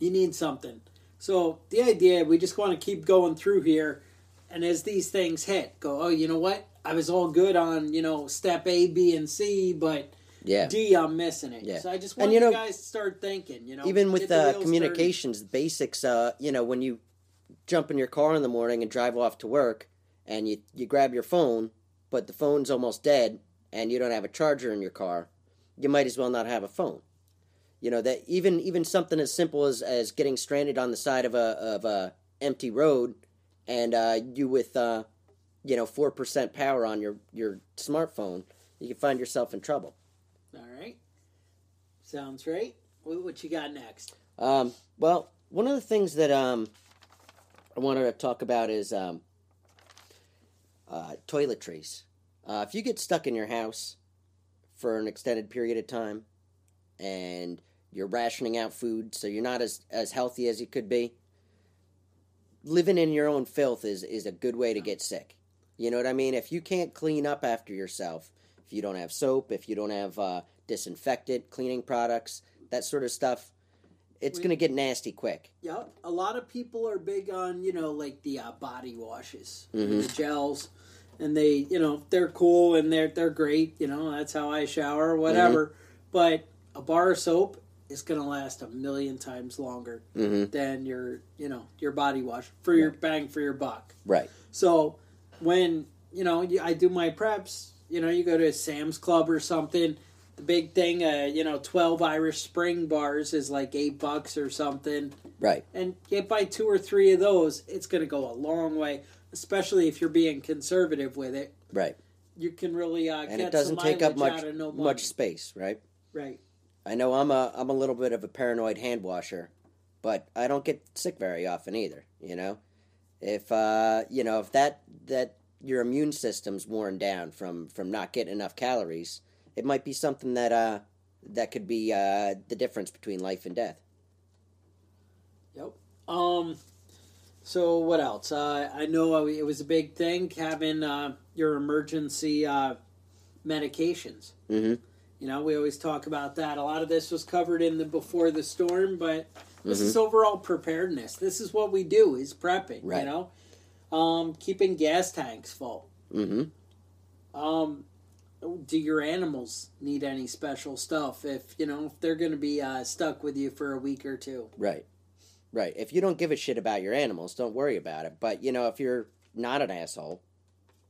you 0.00 0.10
need 0.10 0.34
something. 0.34 0.80
So 1.18 1.60
the 1.70 1.82
idea 1.82 2.24
we 2.24 2.36
just 2.38 2.58
want 2.58 2.72
to 2.72 2.84
keep 2.84 3.04
going 3.06 3.34
through 3.36 3.62
here 3.62 4.02
and 4.50 4.64
as 4.64 4.82
these 4.82 5.08
things 5.10 5.44
hit 5.44 5.78
go 5.80 6.02
oh 6.02 6.08
you 6.08 6.26
know 6.28 6.38
what? 6.38 6.66
I 6.84 6.94
was 6.94 7.08
all 7.10 7.28
good 7.28 7.56
on 7.56 7.92
you 7.94 8.02
know 8.02 8.26
step 8.26 8.66
a 8.66 8.88
b 8.88 9.14
and 9.14 9.28
c 9.30 9.72
but 9.72 10.12
yeah. 10.44 10.66
d 10.66 10.94
i'm 10.94 11.16
missing 11.16 11.52
it 11.52 11.62
Yeah. 11.62 11.78
so 11.78 11.90
i 11.90 11.98
just 11.98 12.14
And, 12.16 12.22
want 12.22 12.32
you 12.32 12.38
you, 12.38 12.44
know, 12.46 12.52
guys 12.52 12.76
to 12.76 12.82
start 12.82 13.20
thinking 13.20 13.66
you 13.66 13.76
know 13.76 13.86
Even 13.86 14.12
with 14.12 14.28
the 14.28 14.56
uh, 14.56 14.60
communications, 14.60 15.42
basics. 15.42 16.04
Uh, 16.04 16.32
you 16.38 16.52
know, 16.52 16.62
when 16.64 16.82
you 16.82 16.98
jump 17.66 17.90
in 17.90 17.98
your 17.98 18.06
car 18.06 18.34
in 18.34 18.42
the 18.42 18.48
morning 18.48 18.82
and 18.82 18.90
drive 18.90 19.16
off 19.16 19.38
to 19.38 19.46
work, 19.46 19.88
and 20.26 20.48
you 20.48 20.58
you 20.74 20.86
grab 20.86 21.12
your 21.14 21.22
phone, 21.22 21.70
but 22.10 22.26
the 22.26 22.32
phone's 22.32 22.70
almost 22.70 23.02
dead, 23.02 23.40
and 23.72 23.90
you 23.92 23.98
don't 23.98 24.10
have 24.12 24.24
a 24.24 24.28
charger 24.28 24.72
in 24.72 24.80
your 24.82 24.90
car, 24.90 25.28
you 25.78 25.88
might 25.88 26.06
as 26.06 26.16
well 26.18 26.30
not 26.30 26.46
have 26.46 26.62
a 26.62 26.68
phone. 26.68 27.00
You 27.80 27.90
know 27.90 28.02
that 28.02 28.22
even 28.26 28.60
even 28.60 28.84
something 28.84 29.20
as 29.20 29.32
simple 29.32 29.64
as, 29.64 29.82
as 29.82 30.10
getting 30.12 30.36
stranded 30.36 30.78
on 30.78 30.90
the 30.90 30.96
side 30.96 31.24
of 31.24 31.34
a 31.34 31.56
of 31.76 31.84
a 31.84 32.14
empty 32.40 32.70
road, 32.70 33.14
and 33.66 33.94
uh, 33.94 34.18
you 34.34 34.48
with 34.48 34.76
uh, 34.76 35.04
you 35.64 35.76
know 35.76 35.86
four 35.86 36.10
percent 36.10 36.52
power 36.52 36.84
on 36.84 37.00
your 37.00 37.16
your 37.32 37.60
smartphone, 37.76 38.44
you 38.78 38.88
can 38.88 38.96
find 38.98 39.18
yourself 39.18 39.54
in 39.54 39.60
trouble. 39.60 39.94
All 40.54 40.64
right. 40.78 40.96
Sounds 42.02 42.46
right. 42.46 42.74
What, 43.04 43.22
what 43.22 43.44
you 43.44 43.50
got 43.50 43.72
next? 43.72 44.14
Um, 44.38 44.72
well, 44.98 45.30
one 45.48 45.66
of 45.66 45.74
the 45.74 45.80
things 45.80 46.14
that 46.14 46.30
um, 46.30 46.66
I 47.76 47.80
wanted 47.80 48.04
to 48.04 48.12
talk 48.12 48.42
about 48.42 48.70
is 48.70 48.92
um, 48.92 49.20
uh, 50.90 51.14
toiletries. 51.28 52.02
Uh, 52.46 52.64
if 52.66 52.74
you 52.74 52.82
get 52.82 52.98
stuck 52.98 53.26
in 53.26 53.34
your 53.34 53.46
house 53.46 53.96
for 54.76 54.98
an 54.98 55.06
extended 55.06 55.50
period 55.50 55.76
of 55.78 55.86
time 55.86 56.22
and 56.98 57.60
you're 57.92 58.06
rationing 58.06 58.56
out 58.56 58.72
food 58.72 59.14
so 59.14 59.26
you're 59.26 59.42
not 59.42 59.62
as, 59.62 59.82
as 59.90 60.12
healthy 60.12 60.48
as 60.48 60.60
you 60.60 60.66
could 60.66 60.88
be, 60.88 61.14
living 62.64 62.98
in 62.98 63.12
your 63.12 63.28
own 63.28 63.44
filth 63.44 63.84
is, 63.84 64.02
is 64.02 64.26
a 64.26 64.32
good 64.32 64.56
way 64.56 64.74
to 64.74 64.80
get 64.80 65.00
sick. 65.00 65.36
You 65.76 65.90
know 65.90 65.96
what 65.96 66.06
I 66.06 66.12
mean? 66.12 66.34
If 66.34 66.52
you 66.52 66.60
can't 66.60 66.92
clean 66.92 67.26
up 67.26 67.44
after 67.44 67.72
yourself, 67.72 68.30
if 68.70 68.76
you 68.76 68.82
don't 68.82 68.94
have 68.94 69.10
soap, 69.10 69.50
if 69.50 69.68
you 69.68 69.74
don't 69.74 69.90
have 69.90 70.16
uh, 70.16 70.42
disinfectant, 70.68 71.50
cleaning 71.50 71.82
products, 71.82 72.42
that 72.70 72.84
sort 72.84 73.02
of 73.02 73.10
stuff, 73.10 73.50
it's 74.20 74.38
going 74.38 74.50
to 74.50 74.56
get 74.56 74.70
nasty 74.70 75.10
quick. 75.10 75.50
Yeah, 75.60 75.82
a 76.04 76.10
lot 76.10 76.36
of 76.36 76.48
people 76.48 76.88
are 76.88 76.98
big 76.98 77.30
on 77.30 77.64
you 77.64 77.72
know 77.72 77.90
like 77.90 78.22
the 78.22 78.38
uh, 78.38 78.52
body 78.52 78.94
washes, 78.94 79.66
Mm-hmm. 79.74 80.02
the 80.02 80.08
gels, 80.08 80.68
and 81.18 81.36
they 81.36 81.66
you 81.68 81.80
know 81.80 82.02
they're 82.10 82.28
cool 82.28 82.76
and 82.76 82.92
they're 82.92 83.08
they're 83.08 83.30
great. 83.30 83.74
You 83.80 83.88
know 83.88 84.12
that's 84.12 84.32
how 84.32 84.52
I 84.52 84.66
shower, 84.66 85.10
or 85.10 85.16
whatever. 85.16 85.66
Mm-hmm. 85.66 85.74
But 86.12 86.44
a 86.76 86.82
bar 86.82 87.10
of 87.10 87.18
soap 87.18 87.60
is 87.88 88.02
gonna 88.02 88.28
last 88.28 88.62
a 88.62 88.68
million 88.68 89.18
times 89.18 89.58
longer 89.58 90.02
Mm-hmm. 90.16 90.50
than 90.52 90.86
your 90.86 91.22
you 91.38 91.48
know 91.48 91.66
your 91.80 91.90
body 91.90 92.22
wash 92.22 92.46
for 92.62 92.74
your 92.74 92.92
bang 92.92 93.26
for 93.26 93.40
your 93.40 93.54
buck. 93.54 93.96
Right. 94.06 94.30
So 94.52 94.96
when 95.40 95.86
you 96.12 96.22
know 96.24 96.46
I 96.62 96.74
do 96.74 96.88
my 96.90 97.08
preps, 97.10 97.70
you 97.90 98.00
know, 98.00 98.08
you 98.08 98.24
go 98.24 98.38
to 98.38 98.46
a 98.46 98.52
Sam's 98.52 98.98
Club 98.98 99.28
or 99.28 99.40
something. 99.40 99.96
The 100.36 100.42
big 100.42 100.72
thing, 100.72 101.04
uh, 101.04 101.28
you 101.30 101.44
know, 101.44 101.58
twelve 101.58 102.00
Irish 102.00 102.40
Spring 102.40 102.86
bars 102.86 103.34
is 103.34 103.50
like 103.50 103.74
eight 103.74 103.98
bucks 103.98 104.38
or 104.38 104.48
something, 104.48 105.12
Right. 105.38 105.64
and 105.74 105.96
you 106.08 106.22
buy 106.22 106.44
two 106.44 106.66
or 106.66 106.78
three 106.78 107.12
of 107.12 107.20
those, 107.20 107.62
it's 107.68 107.86
going 107.86 108.00
to 108.00 108.06
go 108.06 108.30
a 108.30 108.32
long 108.32 108.76
way. 108.76 109.02
Especially 109.32 109.86
if 109.86 110.00
you're 110.00 110.10
being 110.10 110.40
conservative 110.40 111.16
with 111.16 111.34
it, 111.36 111.52
Right. 111.72 111.96
you 112.36 112.50
can 112.50 112.74
really 112.74 113.08
uh, 113.10 113.20
And 113.22 113.30
get 113.38 113.40
it 113.40 113.52
doesn't 113.52 113.76
some 113.76 113.84
take 113.84 114.02
up 114.02 114.16
much 114.16 114.42
no 114.54 114.72
much 114.72 115.04
space, 115.06 115.52
right? 115.54 115.78
Right. 116.12 116.40
I 116.86 116.94
know 116.94 117.14
I'm 117.14 117.30
a 117.30 117.52
I'm 117.54 117.68
a 117.70 117.74
little 117.74 117.94
bit 117.94 118.12
of 118.12 118.24
a 118.24 118.28
paranoid 118.28 118.78
hand 118.78 119.02
washer, 119.02 119.50
but 120.02 120.26
I 120.34 120.48
don't 120.48 120.64
get 120.64 120.82
sick 120.94 121.18
very 121.18 121.46
often 121.46 121.76
either. 121.76 122.06
You 122.20 122.34
know, 122.36 122.58
if 123.20 123.52
uh, 123.52 124.04
you 124.08 124.24
know 124.24 124.40
if 124.40 124.50
that 124.52 124.80
that 125.06 125.36
your 125.62 125.80
immune 125.80 126.12
system's 126.12 126.66
worn 126.66 126.98
down 126.98 127.30
from 127.30 127.68
from 127.68 127.90
not 127.90 128.12
getting 128.12 128.32
enough 128.32 128.56
calories, 128.56 129.20
it 129.56 129.64
might 129.64 129.84
be 129.84 129.92
something 129.92 130.34
that 130.34 130.52
uh 130.52 130.80
that 131.28 131.50
could 131.50 131.66
be 131.66 131.92
uh 131.92 132.34
the 132.48 132.56
difference 132.56 132.90
between 132.90 133.20
life 133.20 133.46
and 133.46 133.54
death. 133.56 133.78
Yep. 135.54 135.72
Um. 136.08 136.56
So 137.42 137.78
what 137.78 138.00
else? 138.00 138.32
Uh, 138.32 138.70
I 138.74 138.86
know 138.86 139.26
it 139.26 139.44
was 139.44 139.60
a 139.60 139.64
big 139.64 139.94
thing 139.94 140.30
having 140.30 140.82
uh, 140.82 141.16
your 141.34 141.56
emergency 141.56 142.46
uh, 142.46 142.74
medications. 143.46 144.32
Mm-hmm. 144.50 144.74
You 145.20 145.26
know, 145.26 145.42
we 145.42 145.56
always 145.56 145.76
talk 145.76 146.06
about 146.06 146.36
that. 146.36 146.58
A 146.58 146.62
lot 146.62 146.82
of 146.82 146.88
this 146.88 147.10
was 147.10 147.24
covered 147.24 147.60
in 147.62 147.76
the 147.78 147.84
before 147.84 148.30
the 148.30 148.42
storm, 148.42 148.96
but 148.98 149.28
this 149.64 149.78
Mm-hmm. 149.78 149.88
is 149.88 149.96
overall 149.96 150.38
preparedness. 150.38 151.16
This 151.16 151.40
is 151.40 151.52
what 151.52 151.72
we 151.72 151.82
do: 151.82 152.14
is 152.14 152.32
prepping. 152.32 152.80
Right. 152.82 153.00
You 153.00 153.06
know, 153.06 153.30
um, 153.92 154.34
keeping 154.34 154.76
gas 154.76 155.12
tanks 155.12 155.52
full. 155.52 155.88
Mm-hmm. 156.14 157.38
Um, 157.38 157.84
do 158.66 158.78
your 158.78 159.00
animals 159.02 159.70
need 159.80 160.02
any 160.02 160.26
special 160.26 160.76
stuff? 160.76 161.24
If 161.24 161.54
you 161.58 161.66
know, 161.66 161.86
if 161.86 162.00
they're 162.00 162.14
going 162.14 162.30
to 162.30 162.36
be 162.36 162.60
uh, 162.60 162.84
stuck 162.84 163.22
with 163.22 163.36
you 163.36 163.50
for 163.50 163.72
a 163.72 163.78
week 163.78 164.06
or 164.06 164.16
two. 164.16 164.48
Right. 164.56 164.84
Right. 165.52 165.74
If 165.76 165.92
you 165.92 166.00
don't 166.00 166.18
give 166.18 166.30
a 166.30 166.36
shit 166.36 166.58
about 166.58 166.82
your 166.82 166.94
animals, 166.94 167.34
don't 167.34 167.54
worry 167.54 167.76
about 167.76 168.04
it. 168.04 168.18
But, 168.20 168.42
you 168.44 168.52
know, 168.52 168.68
if 168.68 168.78
you're 168.78 169.08
not 169.34 169.62
an 169.62 169.70
asshole 169.70 170.22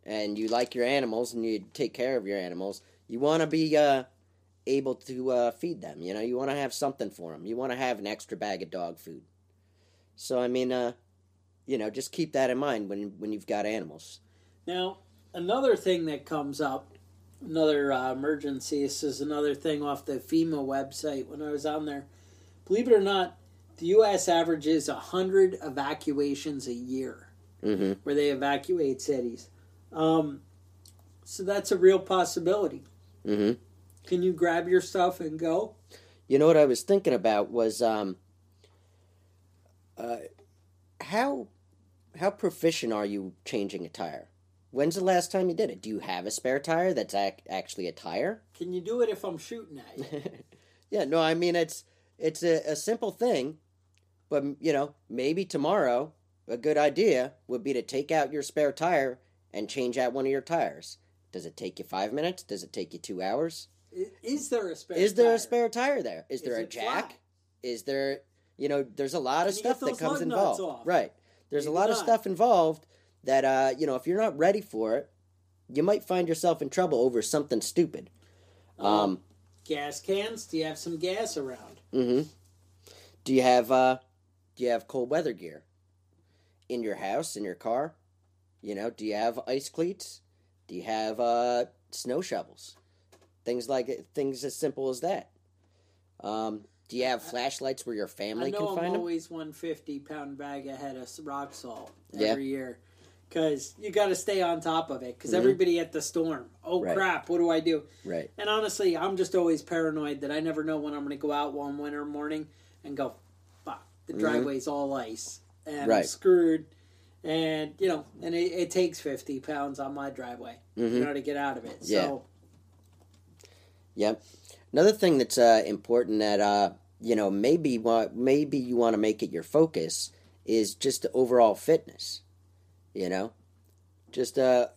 and 0.05 0.39
you 0.39 0.49
like 0.49 0.75
your 0.75 0.85
animals 0.85 1.33
and 1.33 1.45
you 1.45 1.65
take 1.73 1.95
care 1.95 2.19
of 2.19 2.27
your 2.27 2.39
animals, 2.39 2.83
you 3.09 3.19
want 3.21 3.41
to 3.41 3.47
be 3.47 3.75
uh, 3.75 4.05
able 4.67 4.97
to 4.97 5.31
uh, 5.31 5.51
feed 5.53 5.81
them. 5.81 6.03
You 6.03 6.13
know, 6.13 6.21
you 6.21 6.37
want 6.37 6.51
to 6.51 6.57
have 6.57 6.75
something 6.75 7.11
for 7.11 7.33
them. 7.33 7.47
You 7.47 7.57
want 7.57 7.73
to 7.73 7.79
have 7.79 7.99
an 7.99 8.07
extra 8.07 8.37
bag 8.37 8.63
of 8.63 8.71
dog 8.71 8.99
food. 8.99 9.23
So, 10.15 10.39
I 10.39 10.49
mean, 10.49 10.73
uh, 10.73 10.93
you 11.71 11.79
know, 11.79 11.89
just 11.89 12.11
keep 12.11 12.33
that 12.33 12.51
in 12.51 12.59
mind 12.59 12.89
when, 12.89 13.13
when 13.19 13.33
you've 13.33 13.47
got 13.47 13.65
animals. 13.65 14.19
Now, 14.67 14.99
another 15.33 15.77
thing 15.77 16.07
that 16.07 16.27
comes 16.27 16.61
up, 16.61 16.95
another 17.41 17.93
uh, 17.93 18.11
emergency, 18.11 18.83
this 18.83 19.05
is 19.05 19.21
another 19.21 19.55
thing 19.55 19.81
off 19.81 20.05
the 20.05 20.19
FEMA 20.19 20.67
website 20.67 21.29
when 21.29 21.41
I 21.41 21.51
was 21.51 21.65
on 21.65 21.87
there. 21.87 22.07
Believe 22.67 22.89
it 22.89 22.93
or 22.93 23.01
not, 23.01 23.37
the 23.77 23.87
U.S. 23.87 24.29
averages 24.29 24.89
100 24.89 25.59
evacuations 25.63 26.67
a 26.67 26.75
year 26.75 27.29
Mm-hmm. 27.63 27.93
where 28.05 28.15
they 28.15 28.31
evacuate 28.31 29.03
cities. 29.03 29.51
Um, 29.93 30.41
so 31.25 31.43
that's 31.43 31.71
a 31.71 31.77
real 31.77 31.99
possibility. 31.99 32.85
Mm-hmm. 33.27 33.61
Can 34.07 34.23
you 34.23 34.33
grab 34.33 34.67
your 34.67 34.81
stuff 34.81 35.21
and 35.21 35.39
go? 35.39 35.75
You 36.27 36.39
know 36.39 36.47
what 36.47 36.57
I 36.57 36.65
was 36.65 36.81
thinking 36.81 37.13
about 37.13 37.51
was 37.51 37.83
um, 37.83 38.17
uh, 39.99 40.17
how 41.03 41.49
how 42.19 42.31
proficient 42.31 42.93
are 42.93 43.07
you 43.07 43.35
changing 43.45 43.85
a 43.85 43.89
tire? 43.89 44.29
When's 44.71 44.95
the 44.95 45.05
last 45.05 45.33
time 45.33 45.49
you 45.49 45.55
did 45.55 45.71
it? 45.71 45.83
Do 45.83 45.89
you 45.89 45.99
have 45.99 46.27
a 46.27 46.31
spare 46.31 46.61
tire 46.61 46.95
that's 46.95 47.15
ac- 47.15 47.43
actually 47.49 47.87
a 47.89 47.93
tire? 47.93 48.43
Can 48.55 48.73
you 48.73 48.81
do 48.81 49.01
it 49.01 49.09
if 49.09 49.25
I'm 49.25 49.39
shooting 49.39 49.79
at 49.81 49.99
you? 50.13 50.23
yeah, 50.91 51.05
no, 51.05 51.21
I 51.21 51.35
mean 51.35 51.57
it's 51.57 51.85
it's 52.19 52.43
a, 52.43 52.61
a 52.71 52.77
simple 52.77 53.11
thing, 53.11 53.59
but 54.29 54.45
you 54.61 54.73
know 54.73 54.95
maybe 55.09 55.45
tomorrow 55.45 56.13
a 56.47 56.57
good 56.57 56.79
idea 56.79 57.33
would 57.49 57.65
be 57.65 57.73
to 57.73 57.83
take 57.83 58.11
out 58.11 58.33
your 58.33 58.43
spare 58.43 58.73
tire 58.73 59.19
and 59.53 59.69
change 59.69 59.99
out 59.99 60.13
one 60.13 60.27
of 60.27 60.31
your 60.33 60.41
tires. 60.41 60.99
Does 61.33 61.47
it 61.47 61.57
take 61.57 61.79
you 61.79 61.85
five 61.85 62.13
minutes? 62.13 62.43
Does 62.45 62.63
it 62.63 62.73
take 62.73 62.93
you 62.93 62.99
two 62.99 63.23
hours? 63.23 63.69
Is 64.23 64.49
there 64.51 64.71
a 64.71 64.77
spare? 64.77 64.97
Is 64.99 65.15
there 65.15 65.27
tire? 65.27 65.35
a 65.35 65.39
spare 65.39 65.69
tire 65.69 66.03
there? 66.03 66.27
Is 66.29 66.43
Is 66.43 66.47
there 66.47 66.59
a 66.61 66.67
jack? 66.67 66.83
flat? 66.85 67.15
Is 67.63 67.83
there, 67.83 68.21
you 68.57 68.69
know, 68.69 68.85
there's 68.97 69.15
a 69.15 69.19
lot 69.21 69.49
of 69.49 69.55
Can 69.55 69.65
you 69.65 69.75
stuff 69.75 69.81
that 69.81 69.99
comes 69.99 70.21
involved. 70.21 70.61
off? 70.61 70.83
Right. 70.87 71.13
There's 71.51 71.67
a 71.67 71.69
Maybe 71.69 71.79
lot 71.79 71.91
of 71.91 71.97
stuff 71.97 72.27
involved 72.27 72.87
that 73.25 73.45
uh, 73.45 73.73
you 73.79 73.87
know 73.87 73.97
if 73.97 74.07
you're 74.07 74.21
not 74.21 74.39
ready 74.39 74.61
for 74.61 74.97
it, 74.97 75.11
you 75.69 75.83
might 75.83 76.05
find 76.05 76.29
yourself 76.29 76.63
in 76.63 76.71
trouble 76.71 77.01
over 77.01 77.23
something 77.23 77.61
stupid. 77.61 78.11
Um, 78.79 79.21
Gas 79.65 80.01
cans? 80.01 80.47
Do 80.47 80.57
you 80.57 80.65
have 80.65 80.79
some 80.79 80.97
gas 80.99 81.37
around? 81.37 81.81
Mm-hmm. 81.93 82.29
Do 83.25 83.35
you 83.35 83.43
have 83.43 83.71
uh, 83.71 83.99
do 84.57 84.65
you 84.65 84.71
have 84.71 84.89
cold 84.89 85.11
weather 85.11 85.33
gear 85.33 85.63
in 86.69 86.83
your 86.83 86.97
house 86.97 87.37
in 87.37 87.45
your 87.45 87.55
car? 87.55 87.95
You 88.63 88.75
know, 88.75 88.91
do 88.91 89.05
you 89.05 89.15
have 89.15 89.41
ice 89.47 89.69
cleats? 89.69 90.21
Do 90.67 90.75
you 90.75 90.83
have 90.83 91.19
uh, 91.21 91.67
snow 91.91 92.21
shovels? 92.21 92.77
Things 93.45 93.69
like 93.69 94.07
things 94.15 94.45
as 94.45 94.55
simple 94.55 94.89
as 94.89 95.01
that. 95.01 95.31
Um, 96.23 96.65
do 96.91 96.97
you 96.99 97.05
have 97.07 97.23
flashlights 97.23 97.87
where 97.87 97.97
your 97.97 98.07
I 98.07 98.11
family 98.11 98.51
know 98.51 98.59
can 98.59 98.69
I'm 98.69 98.75
find 98.77 98.95
them? 98.95 99.01
always 99.01 99.31
one 99.31 99.53
fifty 99.55 99.99
pound 99.99 100.37
bag 100.37 100.67
ahead 100.67 100.97
of 100.97 101.09
rock 101.25 101.55
salt 101.55 101.91
Yeah. 102.13 102.29
every 102.29 102.47
year 102.47 102.79
because 103.29 103.75
you 103.81 103.91
got 103.91 104.09
to 104.09 104.17
stay 104.17 104.43
on 104.43 104.61
top 104.61 104.91
of 104.91 105.03
it 105.03 105.17
because 105.17 105.33
everybody 105.33 105.79
at 105.79 105.93
the 105.93 106.03
storm. 106.03 106.47
Oh 106.65 106.79
Mm-hmm. 106.81 106.87
Right. 106.89 106.97
crap! 106.97 107.29
What 107.31 107.39
do 107.39 107.49
I 107.49 107.61
do? 107.61 107.85
Right. 108.05 108.31
And 108.37 108.49
honestly, 108.51 108.97
I'm 108.97 109.17
just 109.17 109.35
always 109.35 109.63
paranoid 109.63 110.21
that 110.23 110.31
I 110.33 110.41
never 110.41 110.65
know 110.65 110.77
when 110.79 110.93
I'm 110.93 111.01
going 111.01 111.11
to 111.11 111.17
go 111.17 111.33
out 111.33 111.55
one 111.55 111.79
winter 111.79 112.05
morning 112.05 112.49
and 112.85 112.97
go, 112.97 113.15
fuck, 113.65 113.87
the 114.07 114.13
driveway's 114.15 114.67
all 114.69 114.93
ice 114.95 115.41
and 115.67 115.83
I'm 115.83 115.89
Mm-hmm. 115.89 116.07
Screwed. 116.07 116.67
And, 117.23 117.75
you 117.79 117.87
know, 117.87 118.07
and 118.23 118.35
it, 118.35 118.51
it 118.53 118.71
takes 118.71 118.99
50 118.99 119.41
pounds 119.41 119.79
on 119.79 119.93
my 119.95 120.09
driveway, 120.09 120.57
you 120.75 120.89
know, 120.89 121.13
to 121.13 121.21
get 121.21 121.37
out 121.37 121.59
of 121.59 121.67
it. 121.67 121.83
Mm-hmm. 121.83 121.93
Yeah. 121.93 122.01
So, 122.03 122.25
Yep. 123.95 124.23
Another 124.73 124.93
thing 124.93 125.19
that's 125.19 125.39
uh, 125.39 125.63
important 125.67 126.21
that 126.21 126.41
uh, 126.41 126.71
you 127.01 127.17
know 127.17 127.31
maybe 127.31 127.79
want 127.79 128.17
maybe 128.17 128.59
you 128.59 128.77
want 128.77 128.95
to 128.95 128.99
make 128.99 129.23
it 129.23 129.31
your 129.31 129.43
focus 129.43 130.13
is 130.45 130.75
just 130.75 131.03
the 131.03 131.13
overall 131.13 131.55
fitness. 131.55 132.23
You 132.95 133.09
know, 133.09 133.33
just 134.13 134.39
uh, 134.39 134.69